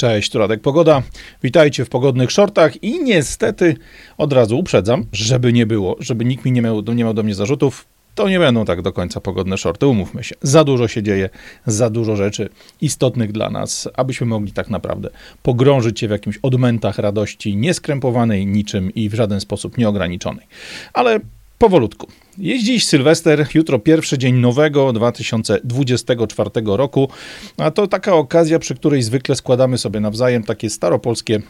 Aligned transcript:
Cześć, 0.00 0.34
Radek 0.34 0.60
Pogoda. 0.60 1.02
Witajcie 1.42 1.84
w 1.84 1.88
pogodnych 1.88 2.32
shortach 2.32 2.82
i 2.82 3.04
niestety 3.04 3.76
od 4.18 4.32
razu 4.32 4.58
uprzedzam, 4.58 5.04
żeby 5.12 5.52
nie 5.52 5.66
było, 5.66 5.96
żeby 5.98 6.24
nikt 6.24 6.44
mi 6.44 6.52
nie 6.52 6.62
miał, 6.62 6.82
nie 6.82 7.04
miał 7.04 7.14
do 7.14 7.22
mnie 7.22 7.34
zarzutów, 7.34 7.86
to 8.14 8.28
nie 8.28 8.38
będą 8.38 8.64
tak 8.64 8.82
do 8.82 8.92
końca 8.92 9.20
pogodne 9.20 9.58
shorty, 9.58 9.86
umówmy 9.86 10.24
się. 10.24 10.34
Za 10.42 10.64
dużo 10.64 10.88
się 10.88 11.02
dzieje, 11.02 11.30
za 11.66 11.90
dużo 11.90 12.16
rzeczy 12.16 12.48
istotnych 12.80 13.32
dla 13.32 13.50
nas, 13.50 13.88
abyśmy 13.96 14.26
mogli 14.26 14.52
tak 14.52 14.70
naprawdę 14.70 15.10
pogrążyć 15.42 16.00
się 16.00 16.08
w 16.08 16.10
jakimś 16.10 16.38
odmętach 16.42 16.98
radości 16.98 17.56
nieskrępowanej 17.56 18.46
niczym 18.46 18.94
i 18.94 19.08
w 19.08 19.14
żaden 19.14 19.40
sposób 19.40 19.78
nieograniczonej. 19.78 20.46
Ale 20.92 21.20
powolutku. 21.60 22.06
Jest 22.38 22.64
dziś 22.64 22.86
Sylwester, 22.86 23.46
jutro 23.54 23.78
pierwszy 23.78 24.18
dzień 24.18 24.34
nowego 24.34 24.92
2024 24.92 26.50
roku, 26.64 27.08
a 27.56 27.70
to 27.70 27.86
taka 27.86 28.14
okazja, 28.14 28.58
przy 28.58 28.74
której 28.74 29.02
zwykle 29.02 29.36
składamy 29.36 29.78
sobie 29.78 30.00
nawzajem 30.00 30.44
takie 30.44 30.70
staropolskie 30.70 31.42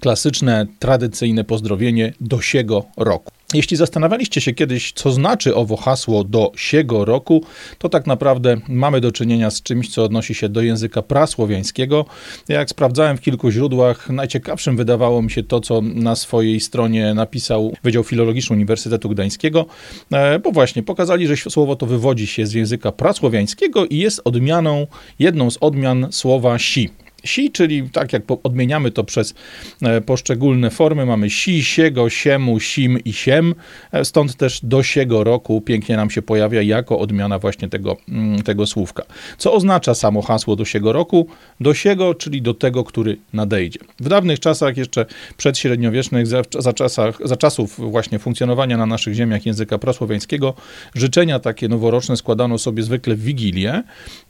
klasyczne, 0.00 0.66
tradycyjne 0.78 1.44
pozdrowienie 1.44 2.12
do 2.20 2.40
siego 2.40 2.84
roku. 2.96 3.33
Jeśli 3.54 3.76
zastanawialiście 3.76 4.40
się 4.40 4.52
kiedyś, 4.52 4.92
co 4.92 5.12
znaczy 5.12 5.54
owo 5.54 5.76
hasło 5.76 6.24
do 6.24 6.52
siego 6.56 7.04
roku, 7.04 7.44
to 7.78 7.88
tak 7.88 8.06
naprawdę 8.06 8.56
mamy 8.68 9.00
do 9.00 9.12
czynienia 9.12 9.50
z 9.50 9.62
czymś, 9.62 9.88
co 9.88 10.04
odnosi 10.04 10.34
się 10.34 10.48
do 10.48 10.62
języka 10.62 11.02
prasłowiańskiego. 11.02 12.04
Jak 12.48 12.70
sprawdzałem 12.70 13.16
w 13.16 13.20
kilku 13.20 13.50
źródłach, 13.50 14.10
najciekawszym 14.10 14.76
wydawało 14.76 15.22
mi 15.22 15.30
się 15.30 15.42
to, 15.42 15.60
co 15.60 15.80
na 15.80 16.16
swojej 16.16 16.60
stronie 16.60 17.14
napisał 17.14 17.72
Wydział 17.82 18.04
Filologiczny 18.04 18.56
Uniwersytetu 18.56 19.08
Gdańskiego, 19.08 19.66
e, 20.12 20.38
bo 20.38 20.52
właśnie 20.52 20.82
pokazali, 20.82 21.26
że 21.26 21.36
słowo 21.36 21.76
to 21.76 21.86
wywodzi 21.86 22.26
się 22.26 22.46
z 22.46 22.52
języka 22.52 22.92
prasłowiańskiego 22.92 23.86
i 23.86 23.98
jest 23.98 24.20
odmianą, 24.24 24.86
jedną 25.18 25.50
z 25.50 25.58
odmian 25.60 26.06
słowa 26.10 26.58
si. 26.58 27.03
Si, 27.24 27.50
czyli 27.50 27.90
tak 27.90 28.12
jak 28.12 28.22
odmieniamy 28.42 28.90
to 28.90 29.04
przez 29.04 29.34
e, 29.82 30.00
poszczególne 30.00 30.70
formy, 30.70 31.06
mamy 31.06 31.30
si, 31.30 31.64
siego, 31.64 32.10
siemu, 32.10 32.60
sim 32.60 32.98
i 33.04 33.12
siem, 33.12 33.54
e, 33.92 34.04
stąd 34.04 34.36
też 34.36 34.60
do 34.62 34.82
siego 34.82 35.24
roku 35.24 35.60
pięknie 35.60 35.96
nam 35.96 36.10
się 36.10 36.22
pojawia 36.22 36.62
jako 36.62 36.98
odmiana 36.98 37.38
właśnie 37.38 37.68
tego, 37.68 37.96
mm, 38.08 38.42
tego 38.42 38.66
słówka. 38.66 39.02
Co 39.38 39.52
oznacza 39.52 39.94
samo 39.94 40.22
hasło 40.22 40.56
do 40.56 40.64
siego 40.64 40.92
roku? 40.92 41.26
Do 41.60 41.74
siego, 41.74 42.14
czyli 42.14 42.42
do 42.42 42.54
tego, 42.54 42.84
który 42.84 43.16
nadejdzie. 43.32 43.80
W 44.00 44.08
dawnych 44.08 44.40
czasach, 44.40 44.76
jeszcze 44.76 45.06
przedśredniowiecznych, 45.36 46.26
za, 46.26 46.42
za, 46.58 46.72
czasach, 46.72 47.18
za 47.24 47.36
czasów 47.36 47.90
właśnie 47.90 48.18
funkcjonowania 48.18 48.76
na 48.76 48.86
naszych 48.86 49.14
ziemiach 49.14 49.46
języka 49.46 49.78
prasłowiańskiego, 49.78 50.54
życzenia 50.94 51.38
takie 51.38 51.68
noworoczne 51.68 52.16
składano 52.16 52.58
sobie 52.58 52.82
zwykle 52.82 53.14
w 53.14 53.22
Wigilię, 53.22 53.82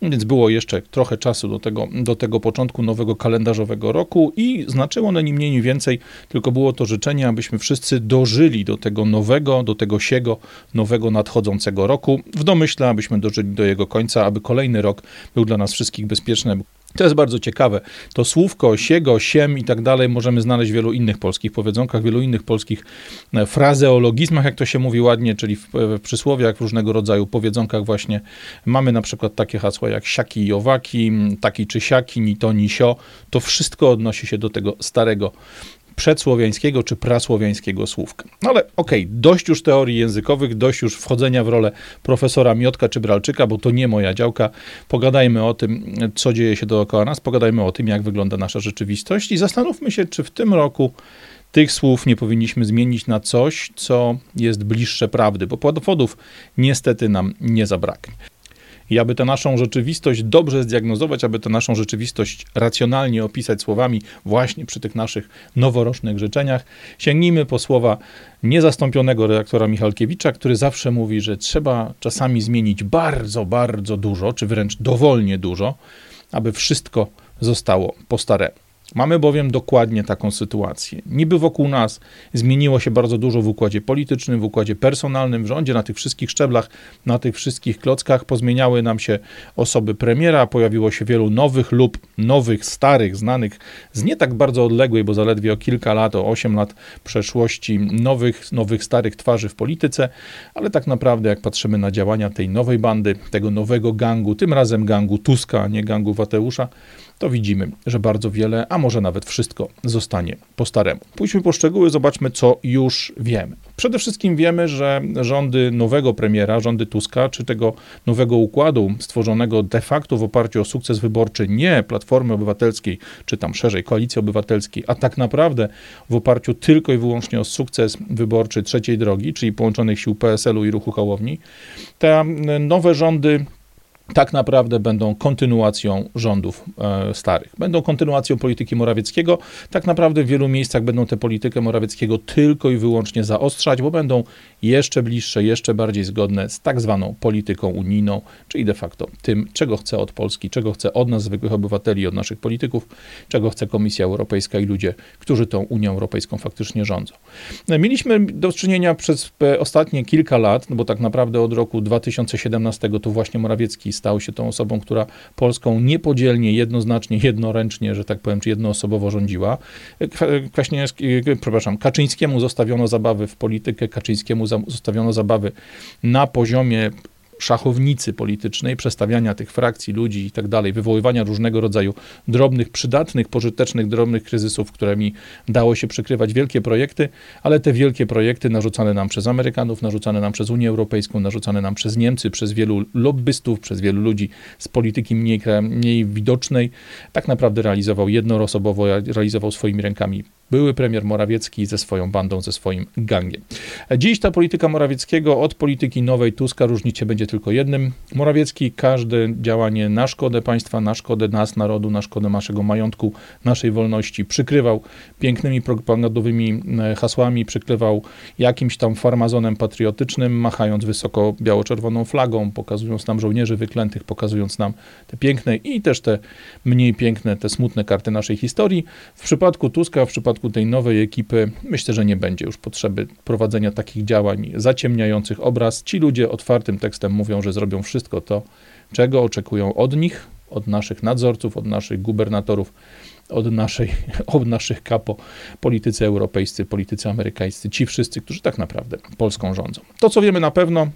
więc 0.03 0.25
było 0.25 0.49
jeszcze 0.49 0.83
trochę 0.83 1.19
czasu 1.19 1.49
do 1.49 1.59
tego, 1.59 1.89
do 1.93 2.17
tego 2.17 2.41
początku 2.41 2.83
nowego 2.85 3.17
kalendarzowego 3.17 3.93
roku 3.93 4.33
i 4.37 4.65
znaczyło 4.69 5.09
one 5.09 5.23
ni 5.23 5.33
mniej, 5.33 5.51
ni 5.51 5.63
więcej, 5.63 5.99
tylko 6.29 6.53
było 6.53 6.73
to 6.73 6.87
życzenie, 6.87 7.29
abyśmy 7.29 7.59
wszyscy 7.59 8.01
dożyli 8.01 8.65
do 8.65 8.77
tego 8.77 9.05
nowego, 9.05 9.63
do 9.63 9.75
tego 9.75 10.01
siego, 10.01 10.39
nowego 10.75 11.11
nadchodzącego 11.11 11.87
roku, 11.87 12.21
w 12.37 12.45
domyśle, 12.45 12.89
abyśmy 12.89 13.19
dożyli 13.19 13.49
do 13.49 13.65
jego 13.65 13.87
końca, 13.87 14.25
aby 14.25 14.41
kolejny 14.41 14.83
rok 14.83 15.03
był 15.35 15.45
dla 15.45 15.57
nas 15.57 15.73
wszystkich 15.73 16.07
bezpieczny, 16.07 16.57
to 16.97 17.05
jest 17.05 17.17
bardzo 17.17 17.39
ciekawe. 17.39 17.81
To 18.15 18.25
słówko, 18.25 18.77
siego, 18.77 19.19
siem 19.19 19.59
i 19.59 19.65
tak 19.65 19.83
dalej 19.83 20.09
możemy 20.09 20.41
znaleźć 20.41 20.73
w 20.73 20.75
wielu 20.75 20.93
innych 20.93 21.19
polskich 21.19 21.53
powiedzonkach, 21.53 22.03
wielu 22.03 22.21
innych 22.21 22.43
polskich 22.43 22.85
e, 23.35 23.47
frazeologizmach, 23.47 24.45
jak 24.45 24.55
to 24.55 24.67
się 24.67 24.79
mówi 24.79 25.01
ładnie, 25.01 25.35
czyli 25.35 25.57
w, 25.57 25.69
w 25.73 26.01
przysłowiach, 26.01 26.57
w 26.57 26.61
różnego 26.61 26.93
rodzaju 26.93 27.27
powiedzonkach 27.27 27.85
właśnie. 27.85 28.21
Mamy 28.67 28.93
na 28.93 29.03
przykład 29.03 29.35
takie 29.35 29.59
hasła 29.59 29.89
jak 29.89 30.07
siaki 30.07 30.47
i 30.47 30.53
owaki, 30.53 31.13
taki 31.41 31.67
czy 31.67 31.81
siaki, 31.81 32.21
ni 32.21 32.37
to, 32.37 32.53
ni 32.53 32.69
sio. 32.69 32.97
To 33.31 33.41
wszystko 33.41 33.91
odnosi 33.91 34.27
się 34.27 34.39
do 34.39 34.51
tego 34.51 34.77
starego 34.81 35.33
przedsłowiańskiego 35.97 36.83
czy 36.83 36.97
prasłowiańskiego 36.97 37.87
słówka. 37.87 38.25
No 38.43 38.51
ale 38.51 38.61
okej, 38.77 39.03
okay, 39.03 39.07
dość 39.11 39.49
już 39.49 39.63
teorii 39.63 39.99
językowych, 39.99 40.55
dość 40.55 40.83
już 40.83 40.97
wchodzenia 40.97 41.45
w 41.45 41.49
rolę 41.49 41.73
profesora 42.03 42.55
Miotka 42.55 42.89
czy 42.89 43.01
Bralczyka, 43.01 43.47
bo 43.47 43.59
to 43.59 43.71
nie 43.71 43.89
moja 43.89 44.15
działka. 44.15 44.51
Pogadajmy 44.89 45.45
o 45.45 45.55
tym, 45.55 45.95
co 46.15 46.33
dzieje 46.33 46.57
się 46.57 46.67
dookoła 46.67 47.05
nas, 47.05 47.21
pogadajmy 47.21 47.65
o 47.65 47.73
tym, 47.73 47.89
jak 47.89 48.03
wygląda 48.03 48.37
nasza 48.37 48.61
rzeczywistość 48.61 49.33
i 49.33 49.37
zastanówmy 49.37 49.91
się, 49.91 50.05
czy 50.05 50.25
w 50.25 50.31
tym 50.31 50.55
roku 50.55 50.93
tych 51.53 51.73
słów 51.73 52.07
nie 52.07 52.17
powinniśmy 52.17 52.65
zmienić 52.65 53.07
na 53.07 53.21
coś, 53.21 53.73
co 53.77 54.19
jest 54.37 54.65
bliższe 54.65 55.09
prawdy, 55.09 55.47
bo 55.47 55.57
powodów 55.57 56.17
niestety 56.59 57.09
nam 57.09 57.35
nie 57.41 57.67
zabraknie. 57.67 58.15
I 58.91 58.99
aby 58.99 59.15
tę 59.15 59.25
naszą 59.25 59.57
rzeczywistość 59.57 60.23
dobrze 60.23 60.63
zdiagnozować, 60.63 61.25
aby 61.25 61.39
tę 61.39 61.51
naszą 61.51 61.75
rzeczywistość 61.75 62.47
racjonalnie 62.55 63.25
opisać 63.25 63.63
słowami 63.63 64.03
właśnie 64.25 64.67
przy 64.67 64.81
tych 64.81 64.95
naszych 64.95 65.29
noworocznych 65.57 66.19
życzeniach, 66.19 66.65
sięgnijmy 66.99 67.47
po 67.47 67.59
słowa 67.59 67.99
niezastąpionego 68.43 69.27
redaktora 69.27 69.69
Michalkiewicza, 69.69 70.33
który 70.33 70.57
zawsze 70.57 70.91
mówi, 70.91 71.21
że 71.21 71.37
trzeba 71.37 71.95
czasami 72.01 72.41
zmienić 72.41 72.85
bardzo, 72.85 73.45
bardzo 73.45 73.97
dużo, 73.97 74.33
czy 74.33 74.47
wręcz 74.47 74.77
dowolnie 74.77 75.39
dużo, 75.39 75.75
aby 76.33 76.53
wszystko 76.53 77.07
zostało 77.41 77.95
po 78.09 78.19
staremu. 78.19 78.64
Mamy 78.95 79.19
bowiem 79.19 79.51
dokładnie 79.51 80.05
taką 80.05 80.31
sytuację. 80.31 81.03
Niby 81.07 81.39
wokół 81.39 81.69
nas 81.69 82.01
zmieniło 82.33 82.81
się 82.81 82.91
bardzo 82.91 83.19
dużo 83.19 83.43
w 83.43 83.49
układzie 83.49 83.81
politycznym, 83.81 84.41
w 84.41 84.45
układzie 84.45 84.77
personalnym, 84.77 85.45
w 85.45 85.47
rządzie, 85.47 85.75
na 85.75 85.83
tych 85.83 85.97
wszystkich 85.97 86.31
szczeblach, 86.31 86.71
na 87.07 87.19
tych 87.19 87.37
wszystkich 87.37 87.79
klockach. 87.79 88.25
Pozmieniały 88.25 88.83
nam 88.83 88.99
się 88.99 89.19
osoby 89.57 89.95
premiera, 89.95 90.47
pojawiło 90.47 90.91
się 90.91 91.05
wielu 91.05 91.31
nowych 91.31 91.73
lub 91.73 91.99
nowych, 92.19 92.65
starych, 92.65 93.17
znanych 93.17 93.59
z 93.93 94.05
nie 94.05 94.17
tak 94.17 94.35
bardzo 94.35 94.65
odległej, 94.65 95.05
bo 95.05 95.15
zaledwie 95.15 95.53
o 95.53 95.57
kilka 95.57 95.95
lat, 95.95 96.15
o 96.15 96.27
8 96.27 96.55
lat 96.55 96.75
przeszłości, 97.05 97.79
nowych, 97.79 98.53
nowych, 98.53 98.85
starych 98.85 99.17
twarzy 99.17 99.49
w 99.49 99.55
polityce, 99.55 100.09
ale 100.55 100.71
tak 100.71 100.87
naprawdę, 100.87 101.29
jak 101.29 101.41
patrzymy 101.41 101.79
na 101.79 101.91
działania 101.91 102.31
tej 102.31 102.49
nowej 102.49 102.79
bandy, 102.79 103.15
tego 103.31 103.51
nowego 103.51 103.93
gangu, 103.93 104.35
tym 104.35 104.53
razem 104.53 104.85
gangu 104.85 105.19
Tuska, 105.19 105.63
a 105.63 105.69
nie 105.69 105.85
gangu 105.85 106.15
Wateusza, 106.15 106.69
to 107.19 107.31
widzimy, 107.31 107.71
że 107.87 107.99
bardzo 107.99 108.31
wiele, 108.31 108.67
a 108.69 108.79
może 108.79 109.01
nawet 109.01 109.25
wszystko 109.25 109.69
zostanie 109.85 110.37
po 110.57 110.67
staremu. 110.67 111.01
Pójdźmy 111.15 111.43
po 111.43 111.53
szczegóły, 111.53 111.91
zobaczmy, 111.91 112.31
co 112.31 112.59
już 112.63 113.13
wiemy. 113.17 113.57
Przede 113.77 113.99
wszystkim 113.99 114.37
wiemy, 114.37 114.69
że 114.69 115.01
rządy 115.21 115.71
nowego 115.71 116.15
premiera, 116.15 116.61
rządy 116.61 116.87
Tuska, 116.87 117.29
czy 117.29 117.45
tego 117.45 117.73
nowego 118.07 118.37
układu 118.37 118.91
stworzonego 118.99 119.63
de 119.63 119.81
facto 119.81 120.17
w 120.17 120.23
oparciu 120.23 120.61
o 120.61 120.65
sukces 120.65 120.99
wyborczy 120.99 121.49
nie 121.49 121.83
Platformy 121.89 122.35
Obywatelskiej, 122.35 122.99
czy 123.25 123.37
tam 123.37 123.55
szerzej 123.55 123.85
Koalicji 123.85 124.21
Obywatelskiej, 124.21 124.85
a 124.87 124.95
tak 124.95 125.19
naprawdę 125.19 125.69
w 126.11 126.15
oparciu 126.15 126.55
tylko 126.55 126.93
i 126.93 126.99
wyłącznie 126.99 127.41
o 127.41 127.45
sukces 127.45 127.97
wyborczy 128.11 128.63
trzeciej 128.63 128.99
drogi, 128.99 129.35
czyli 129.35 129.53
połączonych 129.53 130.01
sił 130.01 130.15
PSL-u 130.15 130.65
i 130.65 130.71
ruchu 130.71 130.91
Hołowni, 130.91 131.39
te 131.99 132.25
nowe 132.61 132.95
rządy 132.95 133.45
tak 134.13 134.33
naprawdę 134.33 134.81
będą 134.81 135.15
kontynuacją 135.15 136.09
rządów 136.15 136.65
e, 136.79 137.15
starych. 137.15 137.55
Będą 137.59 137.83
kontynuacją 137.83 138.37
polityki 138.37 138.77
Morawieckiego. 138.77 139.39
Tak 139.71 139.87
naprawdę 139.87 140.25
w 140.25 140.27
wielu 140.27 140.49
miejscach 140.49 140.83
będą 140.83 141.07
tę 141.07 141.17
politykę 141.17 141.61
Morawieckiego 141.61 142.19
tylko 142.19 142.71
i 142.71 142.77
wyłącznie 142.77 143.25
zaostrzać, 143.25 143.83
bo 143.83 143.91
będą 143.91 144.25
jeszcze 144.63 145.03
bliższe, 145.03 145.45
jeszcze 145.45 145.75
bardziej 145.75 146.05
zgodne 146.05 146.49
z 146.49 146.61
tak 146.61 146.81
zwaną 146.81 147.15
polityką 147.21 147.69
unijną, 147.69 148.21
czyli 148.49 148.65
de 148.65 148.75
facto 148.75 149.07
tym, 149.23 149.49
czego 149.53 149.77
chce 149.77 149.99
od 149.99 150.13
Polski, 150.13 150.51
czego 150.51 150.73
chce 150.73 150.93
od 150.93 151.09
nas, 151.09 151.23
zwykłych 151.23 151.53
obywateli, 151.53 152.07
od 152.07 152.15
naszych 152.15 152.39
polityków, 152.39 152.89
czego 153.29 153.51
chce 153.51 153.67
Komisja 153.67 154.05
Europejska 154.05 154.59
i 154.59 154.65
ludzie, 154.65 154.95
którzy 155.19 155.47
tą 155.47 155.61
Unią 155.63 155.91
Europejską 155.91 156.39
faktycznie 156.39 156.85
rządzą. 156.85 157.15
Mieliśmy 157.69 158.21
do 158.21 158.53
czynienia 158.53 158.95
przez 158.95 159.33
e, 159.43 159.61
ostatnie 159.61 160.05
kilka 160.05 160.39
lat, 160.39 160.71
no 160.71 160.77
bo 160.77 160.85
tak 160.85 161.01
naprawdę 161.01 161.41
od 161.41 161.53
roku 161.53 161.81
2017 161.81 162.91
to 163.03 163.11
właśnie 163.11 163.41
Morawiecki 163.41 163.94
stał 163.95 164.21
się 164.21 164.33
tą 164.33 164.49
osobą, 164.49 164.81
która 164.81 165.07
Polską 165.37 165.81
niepodzielnie, 165.81 166.53
jednoznacznie, 166.53 167.17
jednoręcznie, 167.23 167.95
że 167.95 168.05
tak 168.05 168.21
powiem, 168.21 168.41
czy 168.41 168.49
jednoosobowo 168.49 169.11
rządziła. 169.11 169.59
Kwaśniewski, 170.53 171.05
przepraszam, 171.41 171.79
Kaczyńskiemu 171.79 172.41
zostawiono 172.41 172.89
zabawy 172.89 173.27
w 173.27 173.37
politykę, 173.37 173.89
Kaczyńskiemu 173.89 174.47
zostawiono 174.47 175.13
zabawy 175.13 175.53
na 176.03 176.27
poziomie 176.27 176.91
szachownicy 177.39 178.13
politycznej, 178.13 178.77
przestawiania 178.77 179.35
tych 179.35 179.53
frakcji, 179.53 179.93
ludzi 179.93 180.27
i 180.27 180.31
tak 180.31 180.49
dalej, 180.49 180.73
wywoływania 180.73 181.25
różnego 181.25 181.61
rodzaju 181.61 181.95
drobnych, 182.29 182.71
przydatnych, 182.71 183.29
pożytecznych, 183.29 183.89
drobnych 183.89 184.23
kryzysów, 184.23 184.73
którymi 184.73 185.15
dało 185.49 185.75
się 185.75 185.87
przykrywać 185.87 186.33
wielkie 186.33 186.61
projekty, 186.61 187.09
ale 187.43 187.61
te 187.61 187.73
wielkie 187.73 188.07
projekty 188.07 188.51
narzucane 188.51 188.95
nam 188.95 189.09
przez 189.09 189.27
Amerykanów, 189.27 189.83
narzucane 189.83 190.21
nam 190.21 190.33
przez 190.33 190.51
Unię 190.51 190.69
Europejską, 190.69 191.21
narzucane 191.21 191.61
nam 191.61 191.75
przez 191.75 191.97
Niemcy, 191.97 192.31
przez 192.31 192.53
wielu 192.53 192.85
lobbystów, 192.95 193.61
przez 193.61 193.81
wielu 193.81 194.01
ludzi 194.01 194.31
z 194.59 194.69
polityki 194.69 195.15
mniej, 195.15 195.41
mniej 195.63 196.07
widocznej, 196.07 196.71
tak 197.13 197.29
naprawdę 197.29 197.63
realizował 197.63 198.09
jednoosobowo, 198.09 198.85
realizował 199.07 199.53
swoimi 199.53 199.83
rękami 199.83 200.25
były 200.51 200.75
premier 200.75 201.05
Morawiecki 201.05 201.67
ze 201.67 201.79
swoją 201.79 202.11
bandą, 202.11 202.41
ze 202.41 202.53
swoim 202.53 202.87
gangiem. 202.97 203.43
Dziś 203.99 204.21
ta 204.21 204.31
polityka 204.31 204.69
Morawieckiego 204.69 205.41
od 205.41 205.55
polityki 205.55 206.03
nowej 206.03 206.33
Tuska 206.33 206.67
różnić 206.67 206.99
się 206.99 207.07
będzie 207.07 207.27
tylko 207.27 207.51
jednym. 207.51 207.93
Morawiecki 208.15 208.73
każde 208.73 209.17
działanie 209.41 209.89
na 209.89 210.07
szkodę 210.07 210.43
państwa, 210.43 210.81
na 210.81 210.95
szkodę 210.95 211.29
nas, 211.29 211.57
narodu, 211.57 211.91
na 211.91 212.03
szkodę 212.03 212.29
naszego 212.29 212.63
majątku, 212.63 213.13
naszej 213.45 213.71
wolności 213.71 214.25
przykrywał 214.25 214.83
pięknymi 215.21 215.63
propagandowymi 215.63 216.63
e, 216.81 216.95
hasłami, 216.95 217.45
przykrywał 217.45 218.03
jakimś 218.39 218.77
tam 218.77 218.95
farmazonem 218.95 219.57
patriotycznym, 219.57 220.41
machając 220.41 220.85
wysoko 220.85 221.35
biało-czerwoną 221.41 222.05
flagą, 222.05 222.51
pokazując 222.51 223.07
nam 223.07 223.21
żołnierzy 223.21 223.57
wyklętych, 223.57 224.05
pokazując 224.05 224.59
nam 224.59 224.73
te 225.07 225.17
piękne 225.17 225.57
i 225.57 225.83
też 225.83 226.01
te 226.01 226.19
mniej 226.65 226.95
piękne, 226.95 227.37
te 227.37 227.49
smutne 227.49 227.85
karty 227.85 228.11
naszej 228.11 228.37
historii. 228.37 228.85
W 229.15 229.23
przypadku 229.23 229.71
Tuska, 229.71 230.07
w 230.07 230.09
przypadku 230.09 230.34
tej 230.53 230.67
nowej 230.67 231.03
ekipy, 231.03 231.51
myślę, 231.63 231.95
że 231.95 232.05
nie 232.05 232.17
będzie 232.17 232.45
już 232.45 232.57
potrzeby 232.57 233.07
prowadzenia 233.25 233.71
takich 233.71 234.05
działań 234.05 234.53
zaciemniających 234.55 235.41
obraz. 235.41 235.83
Ci 235.83 235.99
ludzie 235.99 236.31
otwartym 236.31 236.79
tekstem 236.79 237.13
mówią, 237.13 237.43
że 237.43 237.53
zrobią 237.53 237.83
wszystko 237.83 238.21
to, 238.21 238.43
czego 238.93 239.23
oczekują 239.23 239.75
od 239.75 239.97
nich, 239.97 240.27
od 240.51 240.67
naszych 240.67 241.03
nadzorców, 241.03 241.57
od 241.57 241.67
naszych 241.67 242.03
gubernatorów, 242.03 242.73
od, 243.29 243.53
naszej, 243.53 243.91
od 244.27 244.47
naszych 244.47 244.83
kapo, 244.83 245.17
politycy 245.61 246.07
europejscy, 246.07 246.65
politycy 246.65 247.11
amerykańscy, 247.11 247.71
ci 247.71 247.87
wszyscy, 247.87 248.21
którzy 248.21 248.41
tak 248.41 248.59
naprawdę 248.59 248.97
Polską 249.19 249.55
rządzą. 249.55 249.81
To, 250.01 250.11
co 250.11 250.23
wiemy 250.23 250.41
na 250.41 250.51
pewno, 250.51 250.89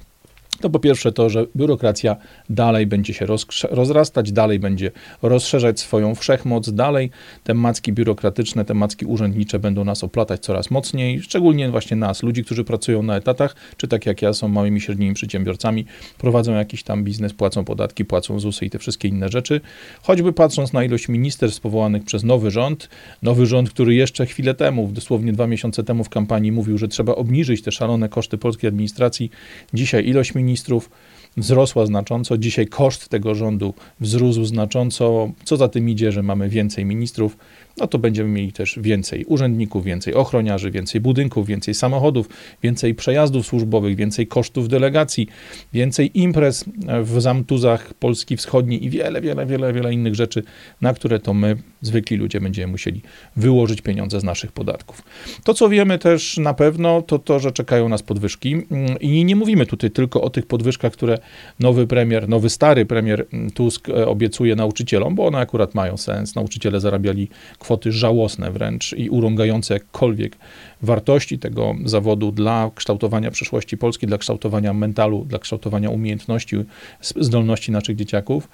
to 0.60 0.70
po 0.70 0.78
pierwsze 0.78 1.12
to, 1.12 1.31
że 1.31 1.46
biurokracja 1.56 2.16
dalej 2.50 2.87
będzie 2.87 3.14
się 3.14 3.26
rozrastać, 3.70 4.32
dalej 4.32 4.58
będzie 4.58 4.90
rozszerzać 5.22 5.81
swoją 5.81 6.14
wszechmoc, 6.14 6.70
dalej 6.70 7.10
te 7.44 7.55
macki 7.55 7.93
biurokratyczne, 7.93 8.64
te 8.64 8.75
macki 8.75 9.06
urzędnicze 9.06 9.58
będą 9.58 9.84
nas 9.84 10.05
oplatać 10.05 10.40
coraz 10.40 10.70
mocniej, 10.70 11.22
szczególnie 11.22 11.70
właśnie 11.70 11.96
nas, 11.96 12.22
ludzi, 12.22 12.44
którzy 12.44 12.64
pracują 12.64 13.02
na 13.02 13.16
etatach, 13.16 13.56
czy 13.76 13.88
tak 13.88 14.06
jak 14.06 14.22
ja, 14.22 14.32
są 14.32 14.49
małymi, 14.49 14.81
średnimi 14.81 15.14
przedsiębiorcami, 15.14 15.84
prowadzą 16.19 16.52
jakiś 16.55 16.82
tam 16.82 17.05
biznes, 17.05 17.32
płacą 17.32 17.64
podatki, 17.64 18.05
płacą 18.05 18.40
ZUSy 18.40 18.64
i 18.66 18.70
te 18.70 18.78
wszystkie 18.78 19.08
inne 19.08 19.28
rzeczy. 19.28 19.60
Choćby 20.02 20.32
patrząc 20.32 20.72
na 20.72 20.84
ilość 20.84 21.08
ministerstw 21.08 21.60
powołanych 21.60 22.05
przez 22.05 22.25
nowy 22.25 22.50
rząd, 22.50 22.88
nowy 23.22 23.46
rząd, 23.46 23.70
który 23.70 23.94
jeszcze 23.94 24.26
chwilę 24.26 24.55
temu, 24.55 24.90
dosłownie 24.93 25.32
dwa 25.32 25.46
miesiące 25.46 25.84
temu 25.84 26.05
w 26.05 26.08
kampanii 26.08 26.52
mówił, 26.52 26.78
że 26.78 26.88
trzeba 26.88 27.14
obniżyć 27.14 27.62
te 27.62 27.72
szalone 27.72 28.08
koszty 28.08 28.38
polskiej 28.38 28.69
administracji, 28.69 29.31
dzisiaj 29.75 30.06
ilość 30.06 30.34
ministrów 30.34 30.48
ministrów 30.49 30.91
wzrosła 31.38 31.87
znacząco. 31.87 32.38
Dzisiaj 32.38 32.67
koszt 32.67 33.08
tego 33.08 33.35
rządu 33.35 33.75
wzrósł 34.00 34.44
znacząco. 34.44 35.31
Co 35.44 35.56
za 35.56 35.69
tym 35.69 35.88
idzie, 35.88 36.12
że 36.12 36.23
mamy 36.23 36.49
więcej 36.49 36.85
ministrów, 36.85 37.37
no 37.81 37.87
to 37.87 37.99
będziemy 37.99 38.29
mieli 38.29 38.52
też 38.52 38.79
więcej 38.82 39.25
urzędników, 39.25 39.85
więcej 39.85 40.14
ochroniarzy, 40.14 40.70
więcej 40.70 41.00
budynków, 41.00 41.46
więcej 41.46 41.75
samochodów, 41.75 42.29
więcej 42.62 42.94
przejazdów 42.94 43.46
służbowych, 43.46 43.96
więcej 43.96 44.26
kosztów 44.26 44.69
delegacji, 44.69 45.29
więcej 45.73 46.20
imprez 46.20 46.64
w 47.02 47.20
zamtuzach 47.20 47.94
Polski 47.94 48.37
Wschodniej 48.37 48.84
i 48.84 48.91
wiele, 48.91 49.20
wiele, 49.20 49.46
wiele, 49.46 49.73
wiele 49.73 49.93
innych 49.93 50.14
rzeczy, 50.14 50.43
na 50.81 50.94
które 50.94 51.20
to 51.20 51.34
my, 51.34 51.56
zwykli 51.82 52.17
ludzie, 52.17 52.41
będziemy 52.41 52.73
musieli 52.73 53.02
wyłożyć 53.37 53.81
pieniądze 53.81 54.20
z 54.20 54.25
naszych 54.25 54.52
podatków. 54.52 55.02
To, 55.44 55.55
co 55.55 55.69
wiemy 55.69 55.99
też 55.99 56.38
na 56.38 56.55
pewno, 56.55 57.02
to 57.02 57.19
to, 57.19 57.38
że 57.38 57.52
czekają 57.52 57.88
nas 57.88 58.02
podwyżki 58.02 58.56
i 59.00 59.25
nie 59.25 59.37
mówimy 59.37 59.67
tutaj 59.67 59.91
tylko 59.91 60.23
o 60.23 60.31
tych 60.31 60.46
podwyżkach, 60.46 60.93
które 60.93 61.19
nowy 61.61 61.87
premier, 61.87 62.29
nowy 62.29 62.51
stary 62.51 62.87
premier 62.87 63.27
Tusk 63.55 63.89
e, 63.89 64.07
obiecuje 64.07 64.57
nauczycielom, 64.57 65.15
bo 65.15 65.27
one 65.27 65.39
akurat 65.39 65.75
mają 65.75 65.97
sens. 65.97 66.35
Nauczyciele 66.35 66.81
zarabiali 66.81 67.29
kwoty 67.59 67.93
żałosne 67.93 68.51
wręcz 68.51 68.93
i 68.93 69.11
urągające 69.11 69.75
jakkolwiek 69.75 70.37
wartości 70.83 71.39
tego 71.39 71.75
zawodu 71.85 72.33
dla 72.33 72.71
kształtowania 72.75 73.31
przyszłości 73.31 73.77
Polski, 73.77 74.07
dla 74.07 74.19
kształtowania 74.19 74.73
mentalu, 74.73 75.25
dla 75.25 75.39
kształtowania 75.39 75.91
umiejętności, 75.91 76.57
zdolności 77.01 77.73
naszych 77.73 77.97
dzieciaków. 77.97 78.49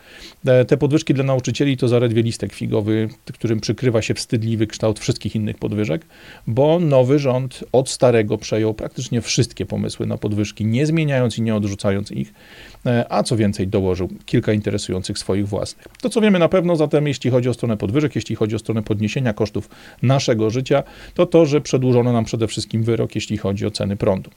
E, 0.46 0.64
te 0.64 0.76
podwyżki 0.76 1.14
dla 1.14 1.24
nauczycieli 1.24 1.76
to 1.76 1.88
zaledwie 1.88 2.22
listek 2.22 2.52
figowy, 2.52 3.08
którym 3.32 3.60
przykrywa 3.60 4.02
się 4.02 4.14
wstydliwy 4.14 4.66
kształt 4.66 5.00
wszystkich 5.00 5.36
innych 5.36 5.58
podwyżek, 5.58 6.06
bo 6.46 6.80
nowy 6.80 7.18
rząd 7.18 7.64
od 7.72 7.88
starego 7.88 8.38
przejął 8.38 8.74
praktycznie 8.74 9.20
wszystkie 9.20 9.66
pomysły 9.66 10.06
na 10.06 10.18
podwyżki, 10.18 10.64
nie 10.64 10.86
zmieniając 10.86 11.38
i 11.38 11.42
nie 11.42 11.54
odrzucając 11.54 12.12
ich. 12.12 12.34
E, 12.86 13.12
a 13.12 13.22
co 13.22 13.36
więcej 13.36 13.68
dołożył 13.68 14.08
kilka 14.26 14.52
interesujących 14.52 15.18
swoich 15.18 15.48
własnych. 15.48 15.86
To 16.00 16.08
co 16.08 16.20
wiemy 16.20 16.38
na 16.38 16.48
pewno 16.48 16.76
zatem, 16.76 17.08
jeśli 17.08 17.30
chodzi 17.30 17.48
o 17.48 17.54
stronę 17.54 17.76
podwyżek, 17.76 18.14
jeśli 18.14 18.36
chodzi 18.36 18.56
o 18.56 18.58
stronę 18.58 18.82
podniesienia 18.82 19.32
kosztów 19.32 19.68
naszego 20.02 20.50
życia, 20.50 20.82
to 21.14 21.26
to, 21.26 21.46
że 21.46 21.60
przedłużono 21.60 22.12
nam 22.14 22.24
przede 22.24 22.46
wszystkim 22.46 22.82
wyrok, 22.82 23.14
jeśli 23.14 23.36
chodzi 23.36 23.66
o 23.66 23.70
ceny 23.70 23.96
prądu. 23.96 24.30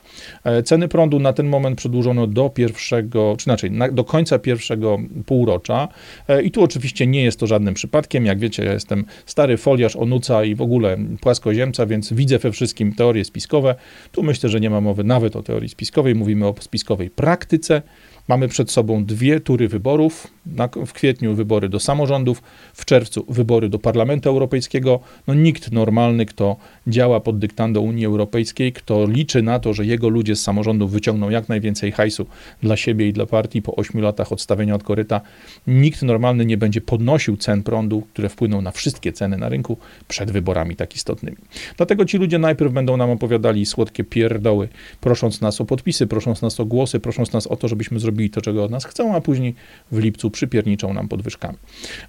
E, 0.43 0.63
ceny 0.63 0.87
prądu 0.87 1.19
na 1.19 1.33
ten 1.33 1.47
moment 1.47 1.77
przedłużono 1.77 2.27
do 2.27 2.49
pierwszego, 2.49 3.35
czy 3.37 3.45
inaczej, 3.45 3.71
do 3.91 4.03
końca 4.03 4.39
pierwszego 4.39 4.97
półrocza 5.25 5.87
e, 6.27 6.41
i 6.41 6.51
tu 6.51 6.63
oczywiście 6.63 7.07
nie 7.07 7.23
jest 7.23 7.39
to 7.39 7.47
żadnym 7.47 7.73
przypadkiem, 7.73 8.25
jak 8.25 8.39
wiecie, 8.39 8.65
ja 8.65 8.73
jestem 8.73 9.05
stary 9.25 9.57
foliarz, 9.57 9.95
onuca 9.95 10.43
i 10.43 10.55
w 10.55 10.61
ogóle 10.61 10.97
płaskoziemca, 11.21 11.85
więc 11.85 12.13
widzę 12.13 12.39
we 12.39 12.51
wszystkim 12.51 12.93
teorie 12.93 13.25
spiskowe. 13.25 13.75
Tu 14.11 14.23
myślę, 14.23 14.49
że 14.49 14.59
nie 14.59 14.69
ma 14.69 14.81
mowy 14.81 15.03
nawet 15.03 15.35
o 15.35 15.43
teorii 15.43 15.69
spiskowej, 15.69 16.15
mówimy 16.15 16.47
o 16.47 16.55
spiskowej 16.59 17.09
praktyce, 17.09 17.81
Mamy 18.27 18.47
przed 18.47 18.71
sobą 18.71 19.05
dwie 19.05 19.39
tury 19.39 19.67
wyborów. 19.67 20.27
w 20.85 20.93
kwietniu 20.93 21.35
wybory 21.35 21.69
do 21.69 21.79
samorządów, 21.79 22.41
w 22.73 22.85
czerwcu 22.85 23.25
wybory 23.29 23.69
do 23.69 23.79
Parlamentu 23.79 24.29
Europejskiego. 24.29 24.99
No, 25.27 25.33
nikt 25.33 25.71
normalny, 25.71 26.25
kto 26.25 26.55
działa 26.87 27.19
pod 27.19 27.39
dyktando 27.39 27.81
Unii 27.81 28.05
Europejskiej, 28.05 28.73
kto 28.73 29.05
liczy 29.07 29.41
na 29.41 29.59
to, 29.59 29.73
że 29.73 29.85
jego 29.85 30.09
ludzie 30.09 30.35
z 30.35 30.41
samorządów 30.41 30.91
wyciągną 30.91 31.29
jak 31.29 31.49
najwięcej 31.49 31.91
hajsu 31.91 32.25
dla 32.63 32.77
siebie 32.77 33.07
i 33.07 33.13
dla 33.13 33.25
partii 33.25 33.61
po 33.61 33.75
ośmiu 33.75 34.01
latach 34.01 34.31
odstawienia 34.31 34.75
od 34.75 34.83
koryta, 34.83 35.21
nikt 35.67 36.01
normalny 36.01 36.45
nie 36.45 36.57
będzie 36.57 36.81
podnosił 36.81 37.37
cen 37.37 37.63
prądu, 37.63 38.01
które 38.13 38.29
wpłyną 38.29 38.61
na 38.61 38.71
wszystkie 38.71 39.13
ceny 39.13 39.37
na 39.37 39.49
rynku 39.49 39.77
przed 40.07 40.31
wyborami 40.31 40.75
tak 40.75 40.95
istotnymi. 40.95 41.37
Dlatego 41.77 42.05
ci 42.05 42.17
ludzie 42.17 42.39
najpierw 42.39 42.73
będą 42.73 42.97
nam 42.97 43.09
opowiadali 43.09 43.65
słodkie 43.65 44.03
pierdoły, 44.03 44.67
prosząc 45.01 45.41
nas 45.41 45.61
o 45.61 45.65
podpisy, 45.65 46.07
prosząc 46.07 46.41
nas 46.41 46.59
o 46.59 46.65
głosy, 46.65 46.99
prosząc 46.99 47.33
nas 47.33 47.47
o 47.47 47.55
to, 47.55 47.67
żebyśmy 47.67 47.99
zrobili 47.99 48.16
zrobili 48.17 48.29
to, 48.29 48.41
czego 48.41 48.63
od 48.63 48.71
nas 48.71 48.85
chcą, 48.85 49.15
a 49.15 49.21
później 49.21 49.55
w 49.91 49.97
lipcu 49.97 50.31
przypierniczą 50.31 50.93
nam 50.93 51.07
podwyżkami. 51.07 51.57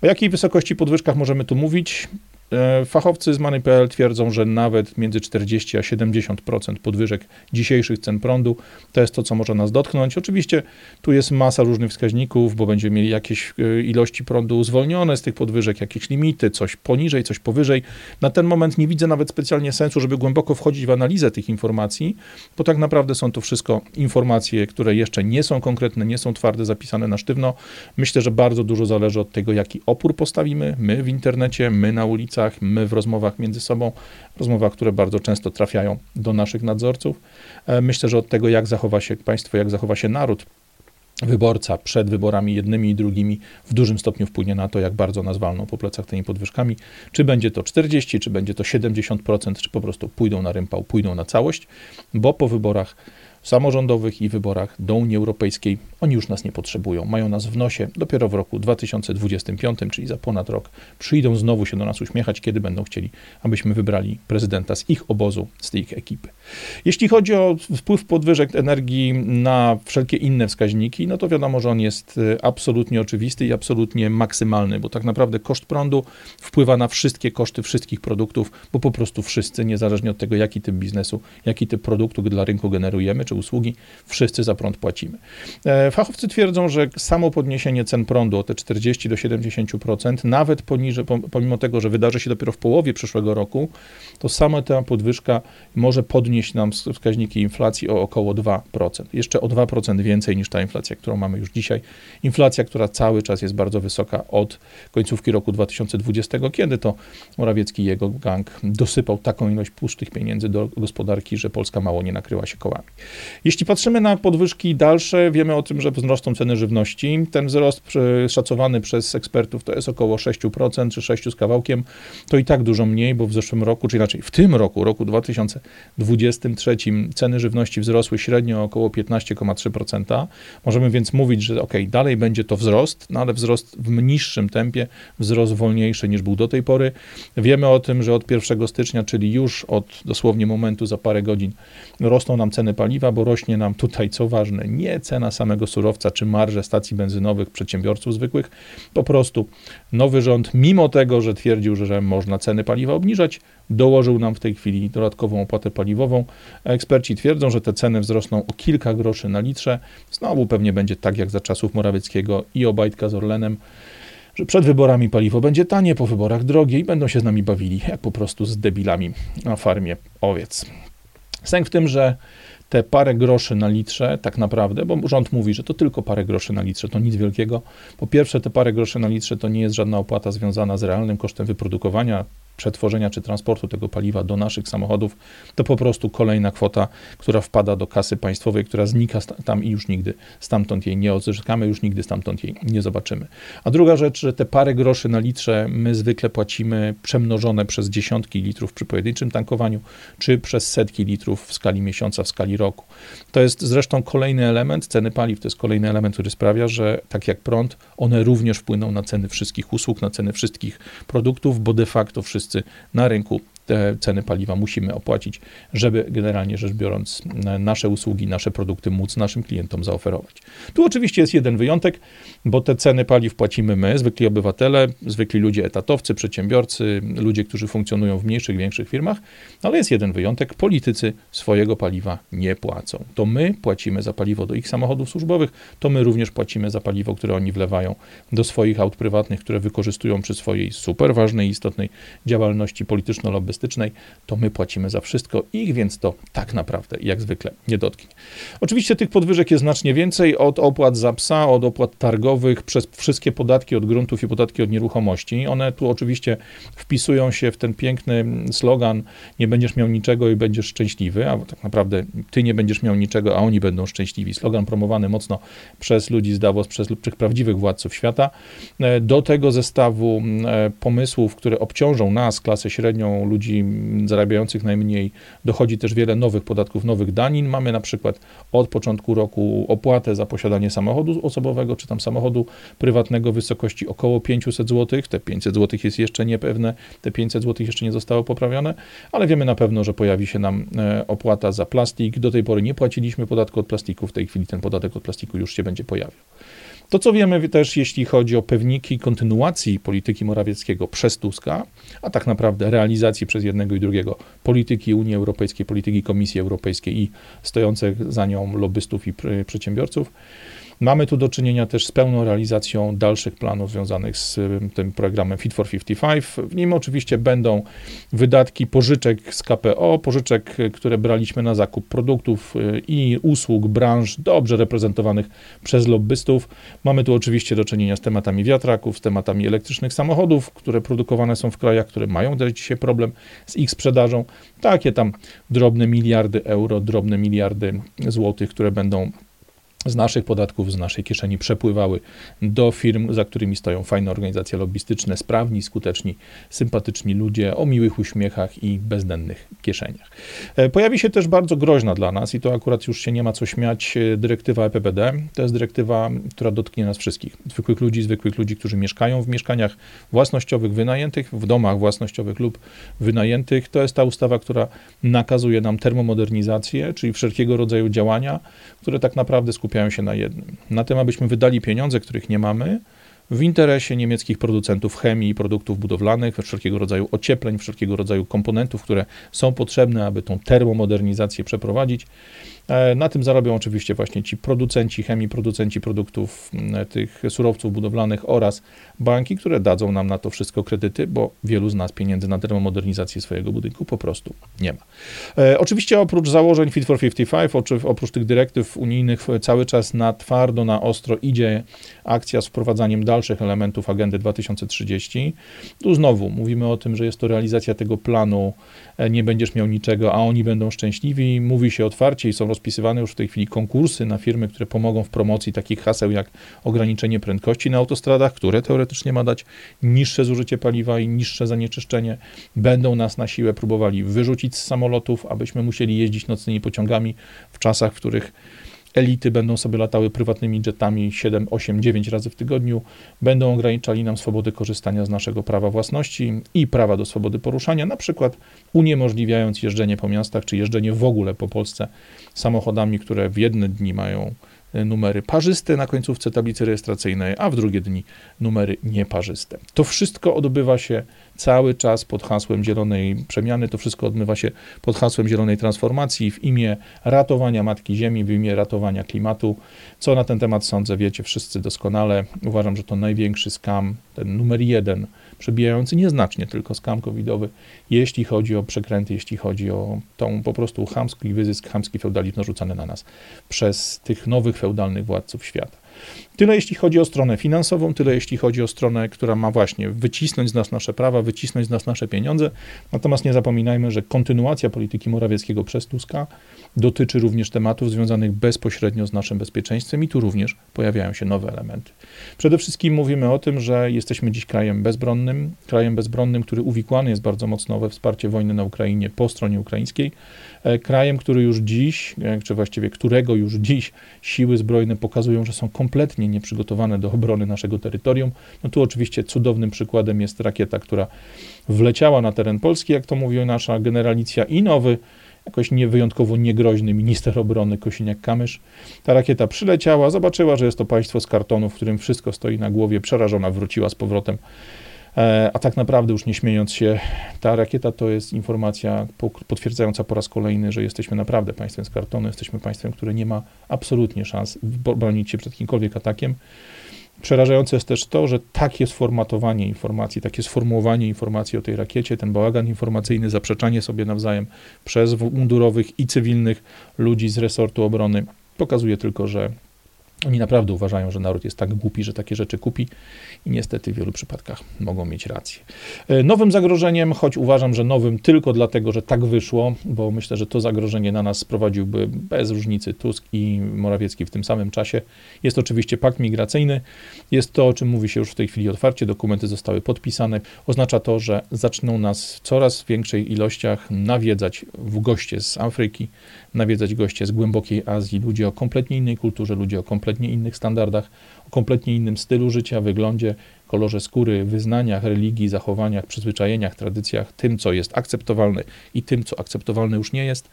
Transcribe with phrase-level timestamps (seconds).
[0.03, 2.09] O jakiej wysokości podwyżkach możemy tu mówić?
[2.53, 8.57] E, fachowcy z Money.pl twierdzą, że nawet między 40 a 70% podwyżek dzisiejszych cen prądu
[8.93, 10.19] to jest to, co może nas dotknąć.
[10.19, 10.63] Oczywiście
[11.03, 15.35] tu jest masa różnych wskaźników, bo będziemy mieli jakieś e, ilości prądu zwolnione z tych
[15.35, 17.83] podwyżek, jakieś limity, coś poniżej, coś powyżej.
[18.21, 22.17] Na ten moment nie widzę nawet specjalnie sensu, żeby głęboko wchodzić w analizę tych informacji,
[22.57, 26.65] bo tak naprawdę są to wszystko informacje, które jeszcze nie są konkretne, nie są twarde,
[26.65, 27.55] zapisane na sztywno.
[27.97, 32.05] Myślę, że bardzo dużo zależy od tego, jaki opór postawimy my w internecie, my na
[32.05, 33.93] ulicy my w rozmowach między sobą,
[34.37, 37.21] rozmowach, które bardzo często trafiają do naszych nadzorców.
[37.67, 40.47] E, myślę, że od tego, jak zachowa się państwo, jak zachowa się naród,
[41.23, 45.39] wyborca przed wyborami jednymi i drugimi w dużym stopniu wpłynie na to, jak bardzo nas
[45.39, 46.77] walną po plecach tymi podwyżkami.
[47.13, 51.15] Czy będzie to 40, czy będzie to 70%, czy po prostu pójdą na rympał, pójdą
[51.15, 51.67] na całość,
[52.15, 52.97] bo po wyborach
[53.49, 55.79] samorządowych i wyborach do Unii Europejskiej.
[56.01, 57.89] Oni już nas nie potrzebują, mają nas w nosie.
[57.97, 62.61] Dopiero w roku 2025, czyli za ponad rok, przyjdą znowu się do nas uśmiechać, kiedy
[62.61, 63.11] będą chcieli,
[63.43, 66.29] abyśmy wybrali prezydenta z ich obozu, z tej ich ekipy.
[66.85, 71.81] Jeśli chodzi o wpływ podwyżek energii na wszelkie inne wskaźniki, no to wiadomo, że on
[71.81, 76.05] jest y, absolutnie oczywisty i absolutnie maksymalny, bo tak naprawdę koszt prądu
[76.41, 80.75] wpływa na wszystkie koszty wszystkich produktów, bo po prostu wszyscy, niezależnie od tego, jaki typ
[80.75, 83.75] biznesu, jaki typ produktu dla rynku generujemy, czy usługi,
[84.07, 85.19] wszyscy za prąd płacimy.
[85.67, 91.05] E, fachowcy twierdzą, że samo podniesienie cen prądu o te 40 do 70%, nawet poniżej,
[91.31, 93.69] pomimo tego, że wydarzy się dopiero w połowie przyszłego roku,
[94.19, 95.41] to sama ta podwyżka
[95.75, 99.05] może podnieść nam wskaźniki inflacji o około 2%.
[99.13, 101.81] Jeszcze o 2% więcej niż ta inflacja, którą mamy już dzisiaj.
[102.23, 104.59] Inflacja, która cały czas jest bardzo wysoka od
[104.91, 106.95] końcówki roku 2020, kiedy to
[107.39, 112.13] Morawiecki i jego gang dosypał taką ilość pustych pieniędzy do gospodarki, że Polska mało nie
[112.13, 112.89] nakryła się kołami.
[113.45, 117.27] Jeśli patrzymy na podwyżki dalsze, wiemy o tym, że wzrosną ceny żywności.
[117.31, 117.83] Ten wzrost
[118.29, 121.85] szacowany przez ekspertów to jest około 6% czy 6 z kawałkiem.
[122.29, 125.05] To i tak dużo mniej, bo w zeszłym roku, czy inaczej w tym roku, roku
[125.05, 126.77] 2023
[127.15, 130.27] ceny żywności wzrosły średnio około 15,3%.
[130.67, 134.87] Możemy więc mówić, że ok, dalej będzie to wzrost, no ale wzrost w niższym tempie,
[135.19, 136.93] wzrost wolniejszy niż był do tej pory.
[137.37, 141.53] Wiemy o tym, że od 1 stycznia, czyli już od dosłownie momentu za parę godzin,
[142.01, 146.27] rosną nam ceny paliwa, bo rośnie nam tutaj, co ważne, nie cena samego surowca czy
[146.27, 148.51] marże stacji benzynowych przedsiębiorców zwykłych,
[148.95, 149.49] po prostu
[149.93, 154.55] nowy rząd, mimo tego, że twierdził, że można ceny paliwa obniżać, dołożył nam w tej
[154.55, 156.25] chwili dodatkową opłatę paliwową.
[156.65, 159.79] Eksperci twierdzą, że te ceny wzrosną o kilka groszy na litrze.
[160.11, 163.57] Znowu pewnie będzie tak jak za czasów Morawieckiego i Obajtka z Orlenem
[164.39, 167.81] że przed wyborami paliwo będzie tanie, po wyborach drogie i będą się z nami bawili,
[167.89, 169.11] jak po prostu z debilami
[169.45, 170.67] na farmie owiec.
[171.43, 172.17] Sęk w tym, że
[172.69, 176.53] te parę groszy na litrze, tak naprawdę, bo rząd mówi, że to tylko parę groszy
[176.53, 177.63] na litrze, to nic wielkiego.
[177.97, 181.17] Po pierwsze, te parę groszy na litrze to nie jest żadna opłata związana z realnym
[181.17, 182.25] kosztem wyprodukowania
[182.59, 185.17] przetworzenia czy transportu tego paliwa do naszych samochodów,
[185.55, 186.89] to po prostu kolejna kwota,
[187.19, 191.67] która wpada do kasy państwowej, która znika tam i już nigdy stamtąd jej nie odzyskamy,
[191.67, 193.27] już nigdy stamtąd jej nie zobaczymy.
[193.65, 198.43] A druga rzecz, że te parę groszy na litrze my zwykle płacimy przemnożone przez dziesiątki
[198.43, 199.81] litrów przy pojedynczym tankowaniu,
[200.19, 202.85] czy przez setki litrów w skali miesiąca, w skali roku.
[203.33, 207.29] To jest zresztą kolejny element, ceny paliw to jest kolejny element, który sprawia, że tak
[207.29, 211.87] jak prąd, one również wpłyną na ceny wszystkich usług, na ceny wszystkich produktów, bo de
[211.87, 212.48] facto wszyscy
[212.95, 215.41] na rynku te ceny paliwa musimy opłacić,
[215.73, 217.23] żeby generalnie rzecz biorąc
[217.59, 220.43] nasze usługi, nasze produkty móc naszym klientom zaoferować.
[220.75, 222.01] Tu oczywiście jest jeden wyjątek,
[222.45, 228.19] bo te ceny paliw płacimy my, zwykli obywatele, zwykli ludzie etatowcy, przedsiębiorcy, ludzie, którzy funkcjonują
[228.19, 229.19] w mniejszych, większych firmach,
[229.63, 233.05] ale jest jeden wyjątek, politycy swojego paliwa nie płacą.
[233.15, 237.15] To my płacimy za paliwo do ich samochodów służbowych, to my również płacimy za paliwo,
[237.15, 237.95] które oni wlewają
[238.33, 241.91] do swoich aut prywatnych, które wykorzystują przy swojej super ważnej, istotnej
[242.27, 243.58] działalności polityczno-lobbystycznej
[244.27, 248.09] to my płacimy za wszystko, ich więc to tak naprawdę jak zwykle nie dotknie.
[248.61, 253.33] Oczywiście tych podwyżek jest znacznie więcej, od opłat za psa, od opłat targowych, przez wszystkie
[253.33, 255.47] podatki od gruntów i podatki od nieruchomości.
[255.47, 256.37] One tu oczywiście
[256.77, 259.03] wpisują się w ten piękny slogan
[259.39, 263.37] nie będziesz miał niczego i będziesz szczęśliwy, a tak naprawdę ty nie będziesz miał niczego,
[263.37, 264.35] a oni będą szczęśliwi.
[264.35, 265.39] Slogan promowany mocno
[265.81, 268.31] przez ludzi z Davos, przez tych prawdziwych władców świata.
[268.81, 273.65] E, do tego zestawu e, pomysłów, które obciążą nas, klasę średnią, ludzi ludzi
[274.09, 275.13] zarabiających najmniej
[275.45, 277.49] dochodzi też wiele nowych podatków, nowych danin.
[277.49, 278.21] Mamy na przykład
[278.53, 282.47] od początku roku opłatę za posiadanie samochodu osobowego, czy tam samochodu
[282.79, 285.03] prywatnego w wysokości około 500 zł.
[285.09, 288.75] Te 500 zł jest jeszcze niepewne, te 500 zł jeszcze nie zostało poprawione,
[289.13, 292.19] ale wiemy na pewno, że pojawi się nam e, opłata za plastik.
[292.19, 295.39] Do tej pory nie płaciliśmy podatku od plastiku, w tej chwili ten podatek od plastiku
[295.39, 296.13] już się będzie pojawiał.
[296.89, 301.67] To, co wiemy też, jeśli chodzi o pewniki kontynuacji polityki Morawieckiego przez Tuska,
[302.03, 307.11] a tak naprawdę realizacji przez jednego i drugiego polityki Unii Europejskiej, polityki Komisji Europejskiej i
[307.43, 309.15] stojących za nią lobbystów i
[309.47, 310.13] przedsiębiorców,
[310.81, 314.41] Mamy tu do czynienia też z pełną realizacją dalszych planów związanych z
[314.75, 316.25] tym programem Fit for 55.
[316.25, 317.63] W nim oczywiście będą
[318.13, 324.57] wydatki pożyczek z KPO, pożyczek, które braliśmy na zakup produktów y, i usług branż dobrze
[324.57, 325.29] reprezentowanych
[325.65, 326.49] przez lobbystów.
[326.85, 331.51] Mamy tu oczywiście do czynienia z tematami wiatraków, z tematami elektrycznych samochodów, które produkowane są
[331.51, 333.13] w krajach, które mają też dzisiaj problem
[333.47, 334.25] z ich sprzedażą.
[334.61, 335.13] Takie tam
[335.51, 339.11] drobne miliardy euro, drobne miliardy złotych, które będą
[339.89, 342.01] z naszych podatków, z naszej kieszeni przepływały
[342.43, 346.17] do firm, za którymi stoją fajne organizacje lobbystyczne, sprawni, skuteczni,
[346.51, 350.11] sympatyczni ludzie o miłych uśmiechach i bezdennych kieszeniach.
[350.57, 353.33] E, pojawi się też bardzo groźna dla nas i to akurat już się nie ma
[353.33, 355.13] co śmiać e, dyrektywa EPBD.
[355.35, 357.37] To jest dyrektywa, która dotknie nas wszystkich.
[357.51, 359.77] Zwykłych ludzi, zwykłych ludzi, którzy mieszkają w mieszkaniach
[360.13, 362.59] własnościowych, wynajętych, w domach własnościowych lub
[363.01, 363.69] wynajętych.
[363.69, 364.69] To jest ta ustawa, która
[365.03, 368.41] nakazuje nam termomodernizację, czyli wszelkiego rodzaju działania,
[368.83, 370.57] które tak naprawdę skupiają skupiają się na jednym.
[370.71, 372.81] Na tym, abyśmy wydali pieniądze, których nie mamy,
[373.31, 379.53] w interesie niemieckich producentów chemii produktów budowlanych, wszelkiego rodzaju ociepleń, wszelkiego rodzaju komponentów, które są
[379.53, 382.07] potrzebne, aby tą termomodernizację przeprowadzić.
[382.69, 386.51] E, na tym zarobią oczywiście właśnie ci producenci chemii, producenci produktów
[386.91, 388.63] tych surowców budowlanych oraz
[389.01, 393.21] banki, które dadzą nam na to wszystko kredyty, bo wielu z nas pieniędzy na termomodernizację
[393.21, 394.79] swojego budynku po prostu nie ma.
[395.39, 400.65] E, oczywiście oprócz założeń Fit for 55, oprócz tych dyrektyw unijnych cały czas na twardo,
[400.65, 401.63] na ostro idzie
[402.05, 405.35] akcja z wprowadzaniem dalszych elementów agendy 2030.
[405.83, 408.53] Tu znowu mówimy o tym, że jest to realizacja tego planu,
[408.99, 411.41] e, nie będziesz miał niczego, a oni będą szczęśliwi.
[411.41, 415.03] Mówi się otwarcie i są rozpisywane już w tej chwili konkursy na firmy, które pomogą
[415.03, 416.31] w promocji takich haseł jak
[416.65, 419.45] ograniczenie prędkości na autostradach, które teoretycznie ma dać
[419.83, 422.19] niższe zużycie paliwa i niższe zanieczyszczenie.
[422.57, 427.15] Będą nas na siłę próbowali wyrzucić z samolotów, abyśmy musieli jeździć nocnymi pociągami
[427.53, 428.33] w czasach, w których
[428.95, 432.83] elity będą sobie latały prywatnymi jetami 7, 8, 9 razy w tygodniu,
[433.23, 437.97] będą ograniczali nam swobodę korzystania z naszego prawa własności i prawa do swobody poruszania, na
[437.97, 438.37] przykład
[438.73, 441.89] uniemożliwiając jeżdżenie po miastach, czy jeżdżenie w ogóle po Polsce
[442.35, 444.35] samochodami, które w jedne dni mają
[444.75, 448.05] E, numery parzyste na końcówce tablicy rejestracyjnej, a w drugie dni
[448.41, 449.59] numery nieparzyste.
[449.75, 451.03] To wszystko odbywa się
[451.39, 454.51] cały czas pod hasłem zielonej przemiany, to wszystko odbywa się
[454.83, 459.57] pod hasłem zielonej transformacji w imię ratowania Matki Ziemi, w imię ratowania klimatu.
[459.99, 462.25] Co na ten temat sądzę, wiecie wszyscy doskonale.
[462.47, 465.07] Uważam, że to największy skam, ten numer jeden
[465.39, 467.49] przebijający nieznacznie tylko skam covidowy,
[467.91, 472.75] jeśli chodzi o przekręty, jeśli chodzi o tą po prostu chamski wyzysk, chamski feudalizm narzucany
[472.75, 473.05] na nas
[473.49, 475.78] przez tych nowych feudalnych władców świata.
[476.37, 480.51] Tyle jeśli chodzi o stronę finansową, tyle jeśli chodzi o stronę, która ma właśnie wycisnąć
[480.51, 482.51] z nas nasze prawa, wycisnąć z nas nasze pieniądze.
[482.93, 486.27] Natomiast nie zapominajmy, że kontynuacja polityki Morawieckiego przez Tuska
[486.77, 491.93] dotyczy również tematów związanych bezpośrednio z naszym bezpieczeństwem i tu również pojawiają się nowe elementy.
[492.39, 497.23] Przede wszystkim mówimy o tym, że jesteśmy dziś krajem bezbronnym, krajem bezbronnym, który uwikłany jest
[497.23, 500.13] bardzo mocno we wsparcie wojny na Ukrainie po stronie ukraińskiej,
[500.65, 505.53] e, krajem, który już dziś, e, czy właściwie którego już dziś siły zbrojne pokazują, że
[505.53, 505.88] są kompletnie
[506.19, 508.31] nieprzygotowane do obrony naszego terytorium.
[508.65, 511.07] No tu oczywiście cudownym przykładem jest rakieta, która
[511.69, 514.99] wleciała na teren Polski, jak to mówi nasza generalicja, i nowy
[515.47, 518.59] jakoś niewyjątkowo niegroźny minister obrony Kosiniak-Kamysz.
[519.03, 522.71] Ta rakieta przyleciała, zobaczyła, że jest to państwo z kartonu, w którym wszystko stoi na
[522.71, 524.39] głowie, przerażona wróciła z powrotem.
[525.19, 527.01] E, a tak naprawdę, już nie śmiejąc się,
[527.41, 529.07] ta rakieta to jest informacja
[529.47, 533.43] potwierdzająca po raz kolejny, że jesteśmy naprawdę państwem z kartonu, jesteśmy państwem, które nie ma
[533.69, 534.59] absolutnie szans
[534.97, 536.35] bronić się przed jakimkolwiek atakiem.
[537.23, 542.33] Przerażające jest też to, że takie sformatowanie informacji, takie sformułowanie informacji o tej rakiecie, ten
[542.33, 544.47] bałagan informacyjny, zaprzeczanie sobie nawzajem
[544.85, 546.63] przez mundurowych i cywilnych
[546.99, 548.25] ludzi z resortu obrony
[548.57, 549.51] pokazuje tylko, że
[550.27, 552.89] oni naprawdę uważają, że naród jest tak głupi, że takie rzeczy kupi
[553.47, 555.63] i niestety w wielu przypadkach mogą mieć rację.
[556.09, 560.47] E, nowym zagrożeniem, choć uważam, że nowym tylko dlatego, że tak wyszło, bo myślę, że
[560.47, 565.03] to zagrożenie na nas sprowadziłby bez różnicy Tusk i Morawiecki w tym samym czasie,
[565.43, 566.81] jest oczywiście pakt migracyjny.
[567.31, 570.41] Jest to, o czym mówi się już w tej chwili otwarcie, dokumenty zostały podpisane.
[570.67, 576.09] Oznacza to, że zaczną nas w coraz większej ilościach nawiedzać w goście z Afryki,
[576.55, 581.11] nawiedzać goście z głębokiej Azji, ludzie o kompletnie innej kulturze, ludzie o kompletnie innych standardach,
[581.47, 583.35] o kompletnie innym stylu życia, wyglądzie,
[583.69, 589.97] kolorze skóry, wyznaniach, religii, zachowaniach, przyzwyczajeniach, tradycjach, tym, co jest akceptowalne i tym, co akceptowalne
[589.97, 590.49] już nie jest.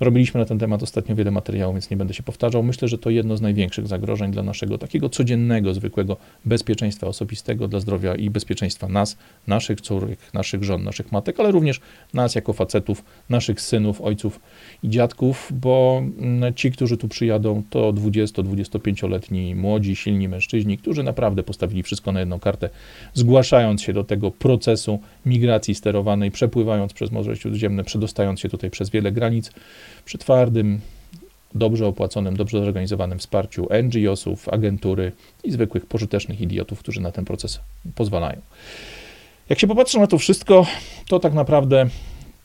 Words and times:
Robiliśmy 0.00 0.40
na 0.40 0.46
ten 0.46 0.58
temat 0.58 0.82
ostatnio 0.82 1.14
wiele 1.14 1.30
materiałów, 1.30 1.74
więc 1.74 1.90
nie 1.90 1.96
będę 1.96 2.14
się 2.14 2.22
powtarzał. 2.22 2.62
Myślę, 2.62 2.88
że 2.88 2.98
to 2.98 3.10
jedno 3.10 3.36
z 3.36 3.40
największych 3.40 3.86
zagrożeń 3.86 4.30
dla 4.30 4.42
naszego 4.42 4.78
takiego 4.78 5.08
codziennego, 5.08 5.74
zwykłego 5.74 6.16
bezpieczeństwa 6.44 7.06
osobistego, 7.06 7.68
dla 7.68 7.80
zdrowia 7.80 8.14
i 8.14 8.30
bezpieczeństwa 8.30 8.88
nas, 8.88 9.16
naszych 9.46 9.80
córek, 9.80 10.18
naszych 10.34 10.64
żon, 10.64 10.84
naszych 10.84 11.12
matek, 11.12 11.40
ale 11.40 11.50
również 11.50 11.80
nas 12.14 12.34
jako 12.34 12.52
facetów, 12.52 13.04
naszych 13.30 13.60
synów, 13.60 14.00
ojców 14.00 14.40
i 14.82 14.88
dziadków, 14.88 15.52
bo 15.54 16.02
mm, 16.18 16.54
ci, 16.54 16.70
którzy 16.70 16.96
tu 16.96 17.08
przyjadą, 17.08 17.62
to 17.70 17.92
20-25-letni 17.92 19.54
młodzi, 19.54 19.96
silni 19.96 20.28
mężczyźni, 20.28 20.78
którzy 20.78 21.02
naprawdę 21.02 21.42
postawili 21.42 21.82
wszystko 21.82 22.12
na 22.12 22.20
jedną 22.20 22.38
kartę, 22.46 22.68
zgłaszając 23.14 23.82
się 23.82 23.92
do 23.92 24.04
tego 24.04 24.30
procesu 24.30 24.98
migracji 25.26 25.74
sterowanej, 25.74 26.30
przepływając 26.30 26.92
przez 26.92 27.10
Morze 27.10 27.36
Śródziemne, 27.36 27.84
przedostając 27.84 28.40
się 28.40 28.48
tutaj 28.48 28.70
przez 28.70 28.90
wiele 28.90 29.12
granic, 29.12 29.50
przy 30.04 30.18
twardym, 30.18 30.80
dobrze 31.54 31.86
opłaconym, 31.86 32.36
dobrze 32.36 32.58
zorganizowanym 32.58 33.18
wsparciu 33.18 33.68
NGO-sów, 33.82 34.48
agentury 34.48 35.12
i 35.44 35.50
zwykłych, 35.52 35.86
pożytecznych 35.86 36.40
idiotów, 36.40 36.78
którzy 36.78 37.00
na 37.00 37.12
ten 37.12 37.24
proces 37.24 37.60
pozwalają. 37.94 38.40
Jak 39.48 39.58
się 39.58 39.66
popatrzy 39.66 39.98
na 39.98 40.06
to 40.06 40.18
wszystko, 40.18 40.66
to 41.08 41.20
tak 41.20 41.34
naprawdę 41.34 41.86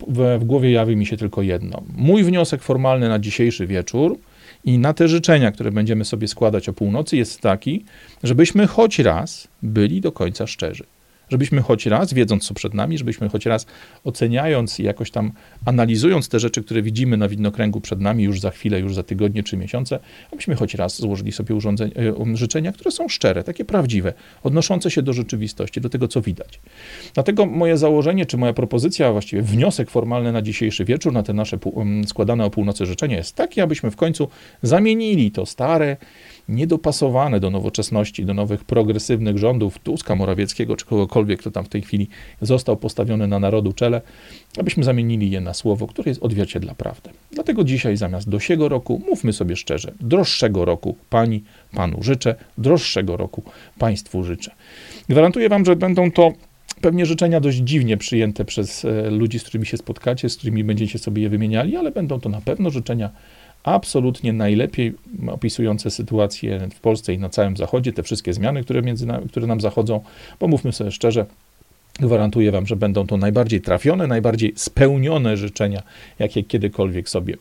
w, 0.07 0.37
w 0.39 0.43
głowie 0.43 0.71
jawi 0.71 0.95
mi 0.95 1.05
się 1.05 1.17
tylko 1.17 1.41
jedno. 1.41 1.81
Mój 1.95 2.23
wniosek 2.23 2.61
formalny 2.61 3.09
na 3.09 3.19
dzisiejszy 3.19 3.67
wieczór 3.67 4.17
i 4.65 4.77
na 4.77 4.93
te 4.93 5.07
życzenia, 5.07 5.51
które 5.51 5.71
będziemy 5.71 6.05
sobie 6.05 6.27
składać 6.27 6.69
o 6.69 6.73
północy, 6.73 7.17
jest 7.17 7.41
taki, 7.41 7.85
żebyśmy 8.23 8.67
choć 8.67 8.99
raz 8.99 9.47
byli 9.61 10.01
do 10.01 10.11
końca 10.11 10.47
szczerzy. 10.47 10.83
Żebyśmy 11.31 11.61
choć 11.61 11.85
raz, 11.85 12.13
wiedząc 12.13 12.47
co 12.47 12.53
przed 12.53 12.73
nami, 12.73 12.97
żebyśmy 12.97 13.29
choć 13.29 13.45
raz 13.45 13.65
oceniając 14.03 14.79
i 14.79 14.83
jakoś 14.83 15.11
tam 15.11 15.31
analizując 15.65 16.29
te 16.29 16.39
rzeczy, 16.39 16.63
które 16.63 16.81
widzimy 16.81 17.17
na 17.17 17.27
widnokręgu 17.27 17.81
przed 17.81 18.01
nami 18.01 18.23
już 18.23 18.39
za 18.39 18.51
chwilę, 18.51 18.79
już 18.79 18.95
za 18.95 19.03
tygodnie 19.03 19.43
czy 19.43 19.57
miesiące, 19.57 19.99
abyśmy 20.31 20.55
choć 20.55 20.75
raz 20.75 21.01
złożyli 21.01 21.31
sobie 21.31 21.55
e, 21.55 22.37
życzenia, 22.37 22.71
które 22.71 22.91
są 22.91 23.09
szczere, 23.09 23.43
takie 23.43 23.65
prawdziwe, 23.65 24.13
odnoszące 24.43 24.91
się 24.91 25.01
do 25.01 25.13
rzeczywistości, 25.13 25.81
do 25.81 25.89
tego, 25.89 26.07
co 26.07 26.21
widać. 26.21 26.59
Dlatego 27.13 27.45
moje 27.45 27.77
założenie, 27.77 28.25
czy 28.25 28.37
moja 28.37 28.53
propozycja, 28.53 29.11
właściwie 29.11 29.41
wniosek 29.41 29.89
formalny 29.89 30.31
na 30.31 30.41
dzisiejszy 30.41 30.85
wieczór, 30.85 31.13
na 31.13 31.23
te 31.23 31.33
nasze 31.33 31.57
składane 32.07 32.45
o 32.45 32.49
północy 32.49 32.85
życzenia 32.85 33.17
jest 33.17 33.35
taki, 33.35 33.61
abyśmy 33.61 33.91
w 33.91 33.95
końcu 33.95 34.27
zamienili 34.61 35.31
to 35.31 35.45
stare, 35.45 35.97
niedopasowane 36.51 37.39
do 37.39 37.49
nowoczesności, 37.49 38.25
do 38.25 38.33
nowych 38.33 38.63
progresywnych 38.63 39.37
rządów 39.37 39.79
Tuska, 39.79 40.15
Morawieckiego 40.15 40.75
czy 40.75 40.85
kogokolwiek, 40.85 41.39
kto 41.39 41.51
tam 41.51 41.65
w 41.65 41.69
tej 41.69 41.81
chwili 41.81 42.07
został 42.41 42.77
postawiony 42.77 43.27
na 43.27 43.39
narodu 43.39 43.73
czele, 43.73 44.01
abyśmy 44.57 44.83
zamienili 44.83 45.31
je 45.31 45.41
na 45.41 45.53
słowo, 45.53 45.87
które 45.87 46.09
jest 46.09 46.23
odzwierciedla 46.23 46.75
prawdę. 46.75 47.09
Dlatego 47.31 47.63
dzisiaj 47.63 47.97
zamiast 47.97 48.29
dosiego 48.29 48.69
roku, 48.69 49.01
mówmy 49.07 49.33
sobie 49.33 49.55
szczerze, 49.55 49.93
droższego 49.99 50.65
roku 50.65 50.95
pani, 51.09 51.43
panu 51.73 52.03
życzę, 52.03 52.35
droższego 52.57 53.17
roku 53.17 53.43
państwu 53.77 54.23
życzę. 54.23 54.51
Gwarantuję 55.09 55.49
wam, 55.49 55.65
że 55.65 55.75
będą 55.75 56.11
to 56.11 56.33
pewnie 56.81 57.05
życzenia 57.05 57.39
dość 57.39 57.57
dziwnie 57.57 57.97
przyjęte 57.97 58.45
przez 58.45 58.85
e, 58.85 59.09
ludzi, 59.09 59.39
z 59.39 59.43
którymi 59.43 59.65
się 59.65 59.77
spotkacie, 59.77 60.29
z 60.29 60.37
którymi 60.37 60.63
będziecie 60.63 60.99
sobie 60.99 61.21
je 61.21 61.29
wymieniali, 61.29 61.75
ale 61.75 61.91
będą 61.91 62.19
to 62.19 62.29
na 62.29 62.41
pewno 62.41 62.69
życzenia 62.69 63.09
absolutnie 63.63 64.33
najlepiej 64.33 64.93
opisujące 65.27 65.91
sytuację 65.91 66.67
w 66.75 66.79
Polsce 66.79 67.13
i 67.13 67.19
na 67.19 67.29
całym 67.29 67.57
Zachodzie, 67.57 67.93
te 67.93 68.03
wszystkie 68.03 68.33
zmiany, 68.33 68.63
które, 68.63 68.81
między 68.81 69.05
nami, 69.05 69.29
które 69.29 69.47
nam 69.47 69.61
zachodzą, 69.61 70.01
bo 70.39 70.47
mówmy 70.47 70.73
sobie 70.73 70.91
szczerze, 70.91 71.25
Gwarantuję 71.99 72.51
Wam, 72.51 72.67
że 72.67 72.75
będą 72.75 73.07
to 73.07 73.17
najbardziej 73.17 73.61
trafione, 73.61 74.07
najbardziej 74.07 74.53
spełnione 74.55 75.37
życzenia, 75.37 75.83
jakie 76.19 76.43
kiedykolwiek 76.43 77.09
sobie 77.09 77.37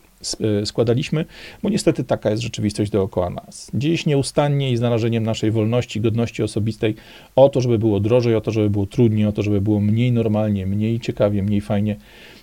e, 0.61 0.65
składaliśmy, 0.65 1.25
bo 1.63 1.69
niestety 1.69 2.03
taka 2.03 2.29
jest 2.29 2.43
rzeczywistość 2.43 2.91
dookoła 2.91 3.29
nas. 3.29 3.71
Dziś 3.73 4.05
nieustannie 4.05 4.71
i 4.71 4.77
z 4.77 4.81
narażeniem 4.81 5.23
naszej 5.23 5.51
wolności, 5.51 6.01
godności 6.01 6.43
osobistej 6.43 6.95
o 7.35 7.49
to, 7.49 7.61
żeby 7.61 7.79
było 7.79 7.99
drożej, 7.99 8.35
o 8.35 8.41
to, 8.41 8.51
żeby 8.51 8.69
było 8.69 8.85
trudniej, 8.85 9.25
o 9.25 9.31
to, 9.31 9.43
żeby 9.43 9.61
było 9.61 9.79
mniej 9.79 10.11
normalnie, 10.11 10.65
mniej 10.65 10.99
ciekawie, 10.99 11.43
mniej 11.43 11.61
fajnie, 11.61 11.95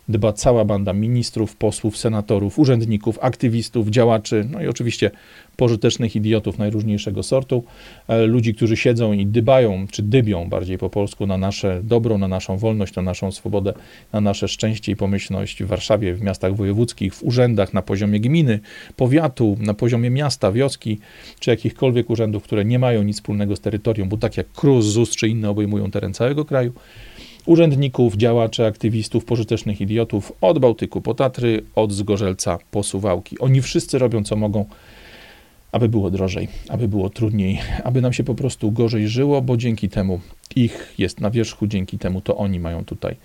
dba 0.08 0.32
cała 0.32 0.64
banda 0.64 0.92
ministrów, 0.92 1.56
posłów, 1.56 1.96
senatorów, 1.96 2.58
urzędników, 2.58 3.18
aktywistów, 3.22 3.88
działaczy, 3.88 4.46
no 4.50 4.62
i 4.62 4.66
oczywiście 4.66 5.10
pożytecznych 5.56 6.16
idiotów 6.16 6.58
najróżniejszego 6.58 7.22
sortu, 7.22 7.64
e, 8.08 8.26
ludzi, 8.26 8.54
którzy 8.54 8.76
siedzą 8.76 9.12
i 9.12 9.26
dybają, 9.26 9.86
czy 9.90 10.02
dybią 10.02 10.48
bardziej 10.48 10.78
po 10.78 10.90
polsku 10.90 11.26
na 11.26 11.38
nasze 11.38 11.80
dobro, 11.82 12.18
na 12.18 12.28
naszą 12.28 12.58
wolność, 12.58 12.94
na 12.94 13.02
naszą 13.02 13.32
swobodę, 13.32 13.72
na 14.12 14.20
nasze 14.20 14.48
szczęście 14.48 14.92
i 14.92 14.96
pomyślność 14.96 15.62
w 15.62 15.66
Warszawie, 15.66 16.14
w 16.14 16.22
miastach 16.22 16.56
wojewódzkich, 16.56 17.14
w 17.14 17.22
urzędach 17.22 17.74
na 17.74 17.82
poziomie 17.82 18.20
gminy, 18.20 18.60
powiatu, 18.96 19.56
na 19.60 19.74
poziomie 19.74 20.10
miasta, 20.10 20.52
wioski, 20.52 20.98
czy 21.40 21.50
jakichkolwiek 21.50 22.10
urzędów, 22.10 22.42
które 22.42 22.64
nie 22.64 22.78
mają 22.78 23.02
nic 23.02 23.16
wspólnego 23.16 23.56
z 23.56 23.60
terytorium, 23.60 24.08
bo 24.08 24.16
tak 24.16 24.36
jak 24.36 24.52
KRUS, 24.52 24.84
ZUS 24.84 25.16
czy 25.16 25.28
inne 25.28 25.50
obejmują 25.50 25.90
teren 25.90 26.14
całego 26.14 26.44
kraju, 26.44 26.72
urzędników, 27.48 28.16
działaczy, 28.16 28.66
aktywistów, 28.66 29.24
pożytecznych 29.24 29.80
idiotów 29.80 30.32
od 30.40 30.58
Bałtyku 30.58 31.00
po 31.00 31.14
Tatry, 31.14 31.64
od 31.74 31.92
Zgorzelca 31.92 32.58
po 32.70 32.82
Suwałki. 32.82 33.38
Oni 33.38 33.62
wszyscy 33.62 33.98
robią 33.98 34.24
co 34.24 34.36
mogą, 34.36 34.64
aby 35.72 35.88
było 35.88 36.10
drożej, 36.10 36.48
aby 36.68 36.88
było 36.88 37.10
trudniej, 37.10 37.60
aby 37.84 38.00
nam 38.00 38.12
się 38.12 38.24
po 38.24 38.34
prostu 38.34 38.72
gorzej 38.72 39.08
żyło, 39.08 39.42
bo 39.42 39.56
dzięki 39.56 39.88
temu 39.88 40.20
ich 40.56 40.94
jest 40.98 41.20
na 41.20 41.30
wierzchu, 41.30 41.66
dzięki 41.66 41.98
temu 41.98 42.20
to 42.20 42.36
oni 42.36 42.60
mają 42.60 42.84
tutaj 42.84 43.16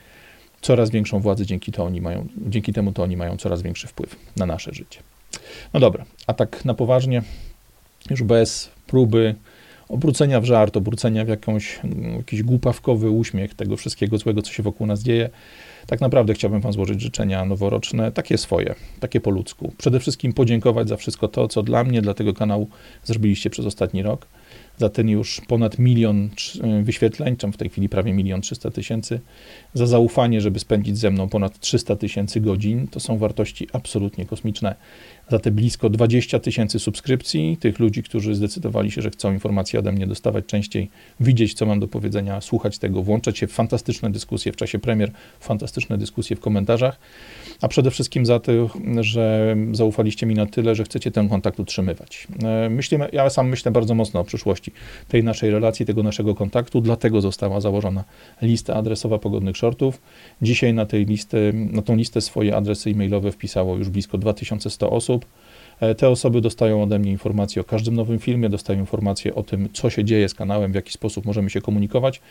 coraz 0.61 0.89
większą 0.89 1.19
władzę, 1.19 1.45
dzięki, 1.45 1.71
to 1.71 1.83
oni 1.83 2.01
mają, 2.01 2.27
dzięki 2.37 2.73
temu 2.73 2.91
to 2.91 3.03
oni 3.03 3.17
mają 3.17 3.37
coraz 3.37 3.61
większy 3.61 3.87
wpływ 3.87 4.15
na 4.37 4.45
nasze 4.45 4.73
życie. 4.73 4.99
No 5.73 5.79
dobra, 5.79 6.05
a 6.27 6.33
tak 6.33 6.65
na 6.65 6.73
poważnie, 6.73 7.21
już 8.09 8.23
bez 8.23 8.69
próby 8.87 9.35
obrócenia 9.93 10.41
w 10.41 10.45
żart, 10.45 10.77
obrócenia 10.77 11.25
w 11.25 11.27
jakąś, 11.27 11.79
jakiś 12.17 12.43
głupawkowy 12.43 13.09
uśmiech 13.09 13.53
tego 13.53 13.77
wszystkiego 13.77 14.17
złego, 14.17 14.41
co 14.41 14.51
się 14.51 14.63
wokół 14.63 14.87
nas 14.87 15.03
dzieje. 15.03 15.29
Tak 15.87 16.01
naprawdę 16.01 16.33
chciałbym 16.33 16.61
Wam 16.61 16.73
złożyć 16.73 17.01
życzenia 17.01 17.45
noworoczne, 17.45 18.11
takie 18.11 18.37
swoje, 18.37 18.75
takie 18.99 19.19
po 19.19 19.31
ludzku. 19.31 19.73
Przede 19.77 19.99
wszystkim 19.99 20.33
podziękować 20.33 20.89
za 20.89 20.97
wszystko 20.97 21.27
to, 21.27 21.47
co 21.47 21.63
dla 21.63 21.83
mnie, 21.83 22.01
dla 22.01 22.13
tego 22.13 22.33
kanału 22.33 22.69
zrobiliście 23.03 23.49
przez 23.49 23.65
ostatni 23.65 24.03
rok 24.03 24.27
za 24.77 24.89
ten 24.89 25.09
już 25.09 25.41
ponad 25.47 25.79
milion 25.79 26.29
wyświetleń, 26.83 27.37
czy 27.37 27.47
w 27.47 27.57
tej 27.57 27.69
chwili 27.69 27.89
prawie 27.89 28.13
milion 28.13 28.41
trzysta 28.41 28.71
tysięcy, 28.71 29.19
za 29.73 29.87
zaufanie, 29.87 30.41
żeby 30.41 30.59
spędzić 30.59 30.97
ze 30.97 31.11
mną 31.11 31.29
ponad 31.29 31.59
300 31.59 31.95
tysięcy 31.95 32.41
godzin. 32.41 32.87
To 32.87 32.99
są 32.99 33.17
wartości 33.17 33.67
absolutnie 33.73 34.25
kosmiczne. 34.25 34.75
Za 35.29 35.39
te 35.39 35.51
blisko 35.51 35.89
20 35.89 36.39
tysięcy 36.39 36.79
subskrypcji, 36.79 37.57
tych 37.57 37.79
ludzi, 37.79 38.03
którzy 38.03 38.35
zdecydowali 38.35 38.91
się, 38.91 39.01
że 39.01 39.09
chcą 39.09 39.33
informacje 39.33 39.79
ode 39.79 39.91
mnie 39.91 40.07
dostawać 40.07 40.45
częściej, 40.45 40.89
widzieć, 41.19 41.53
co 41.53 41.65
mam 41.65 41.79
do 41.79 41.87
powiedzenia, 41.87 42.41
słuchać 42.41 42.77
tego, 42.77 43.03
włączać 43.03 43.37
się 43.37 43.47
w 43.47 43.51
fantastyczne 43.51 44.11
dyskusje 44.11 44.51
w 44.51 44.55
czasie 44.55 44.79
premier, 44.79 45.11
fantastyczne 45.39 45.97
dyskusje 45.97 46.35
w 46.35 46.39
komentarzach, 46.39 46.99
a 47.61 47.67
przede 47.67 47.91
wszystkim 47.91 48.25
za 48.25 48.39
to, 48.39 48.51
że 49.01 49.55
zaufaliście 49.71 50.25
mi 50.25 50.35
na 50.35 50.45
tyle, 50.45 50.75
że 50.75 50.83
chcecie 50.83 51.11
ten 51.11 51.29
kontakt 51.29 51.59
utrzymywać. 51.59 52.27
E, 52.43 52.69
myślimy, 52.69 53.09
ja 53.13 53.29
sam 53.29 53.49
myślę 53.49 53.71
bardzo 53.71 53.95
mocno 53.95 54.19
o 54.19 54.23
przyszłości 54.23 54.71
tej 55.07 55.23
naszej 55.23 55.51
relacji, 55.51 55.85
tego 55.85 56.03
naszego 56.03 56.35
kontaktu, 56.35 56.81
dlatego 56.81 57.21
została 57.21 57.61
założona 57.61 58.03
lista 58.41 58.75
adresowa 58.75 59.19
pogodnych 59.19 59.57
shortów. 59.63 60.01
Dzisiaj 60.41 60.73
na, 60.73 60.85
tej 60.85 61.05
listy, 61.05 61.53
na 61.53 61.81
tą 61.81 61.95
listę 61.95 62.21
swoje 62.21 62.55
adresy 62.55 62.89
e-mailowe 62.89 63.31
wpisało 63.31 63.75
już 63.77 63.89
blisko 63.89 64.17
2100 64.17 64.89
osób. 64.89 65.25
E, 65.79 65.95
te 65.95 66.09
osoby 66.09 66.41
dostają 66.41 66.83
ode 66.83 66.99
mnie 66.99 67.11
informacje 67.11 67.61
o 67.61 67.65
każdym 67.65 67.95
nowym 67.95 68.19
filmie, 68.19 68.49
dostają 68.49 68.79
informacje 68.79 69.35
o 69.35 69.43
tym, 69.43 69.69
co 69.73 69.89
się 69.89 70.03
dzieje 70.03 70.29
z 70.29 70.33
kanałem, 70.33 70.71
w 70.71 70.75
jaki 70.75 70.91
sposób 70.91 71.25
możemy 71.25 71.49
się 71.49 71.61
komunikować. 71.61 72.21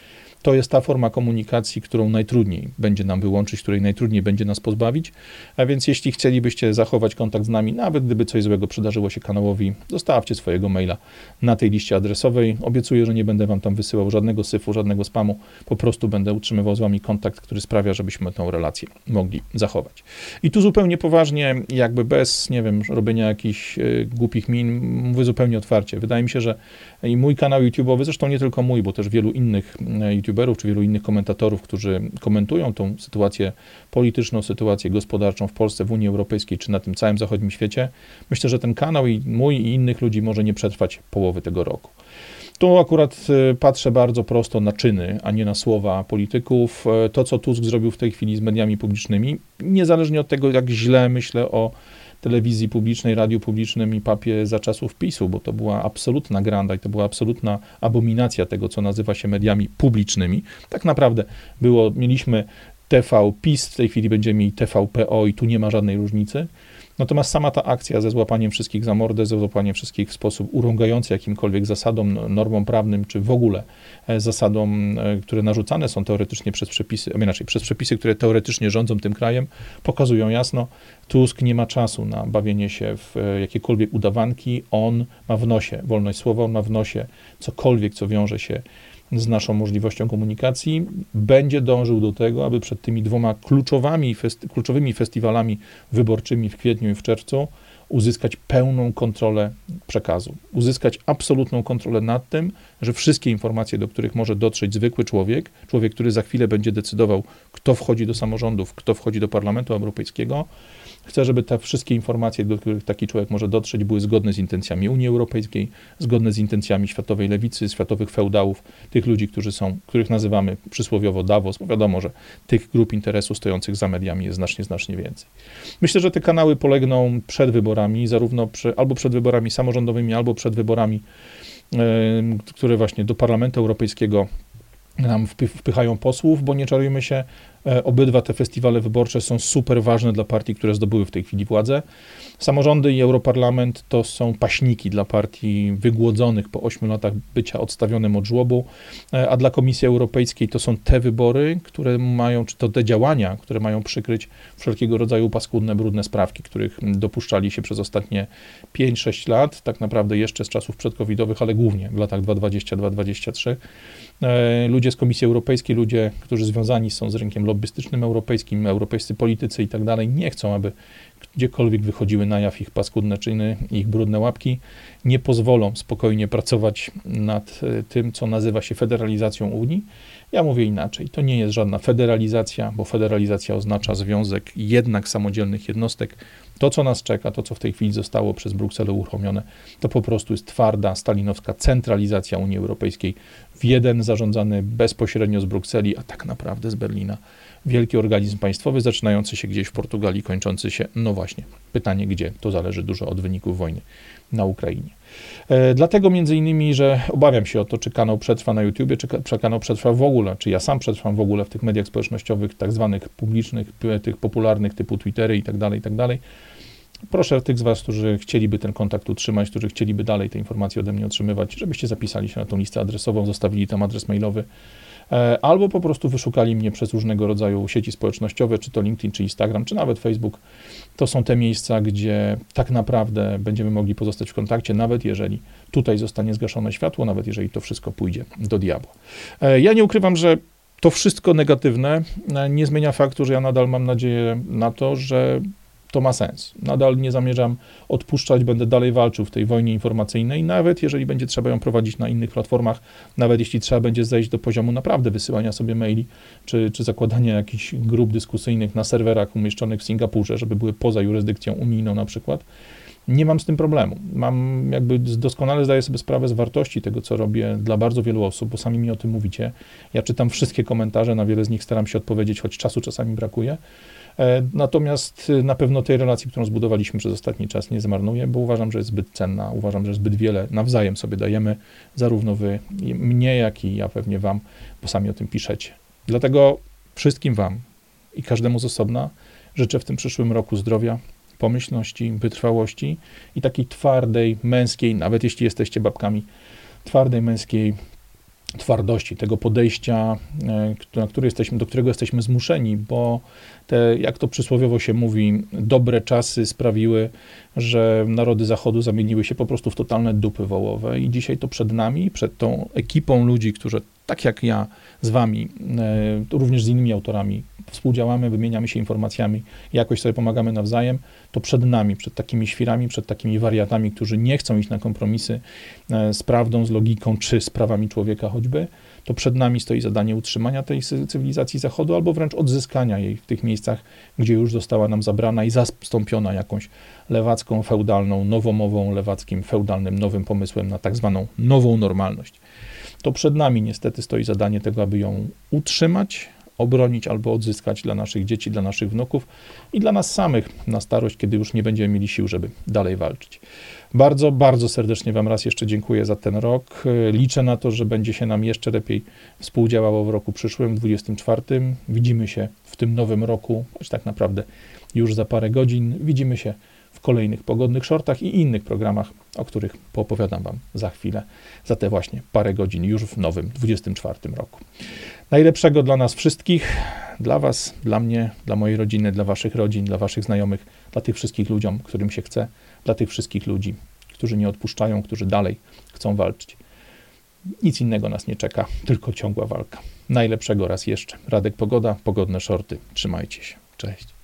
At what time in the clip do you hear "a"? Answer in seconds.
5.57-5.67, 45.23-45.31, 77.15-77.19, 149.31-149.37, 195.97-196.03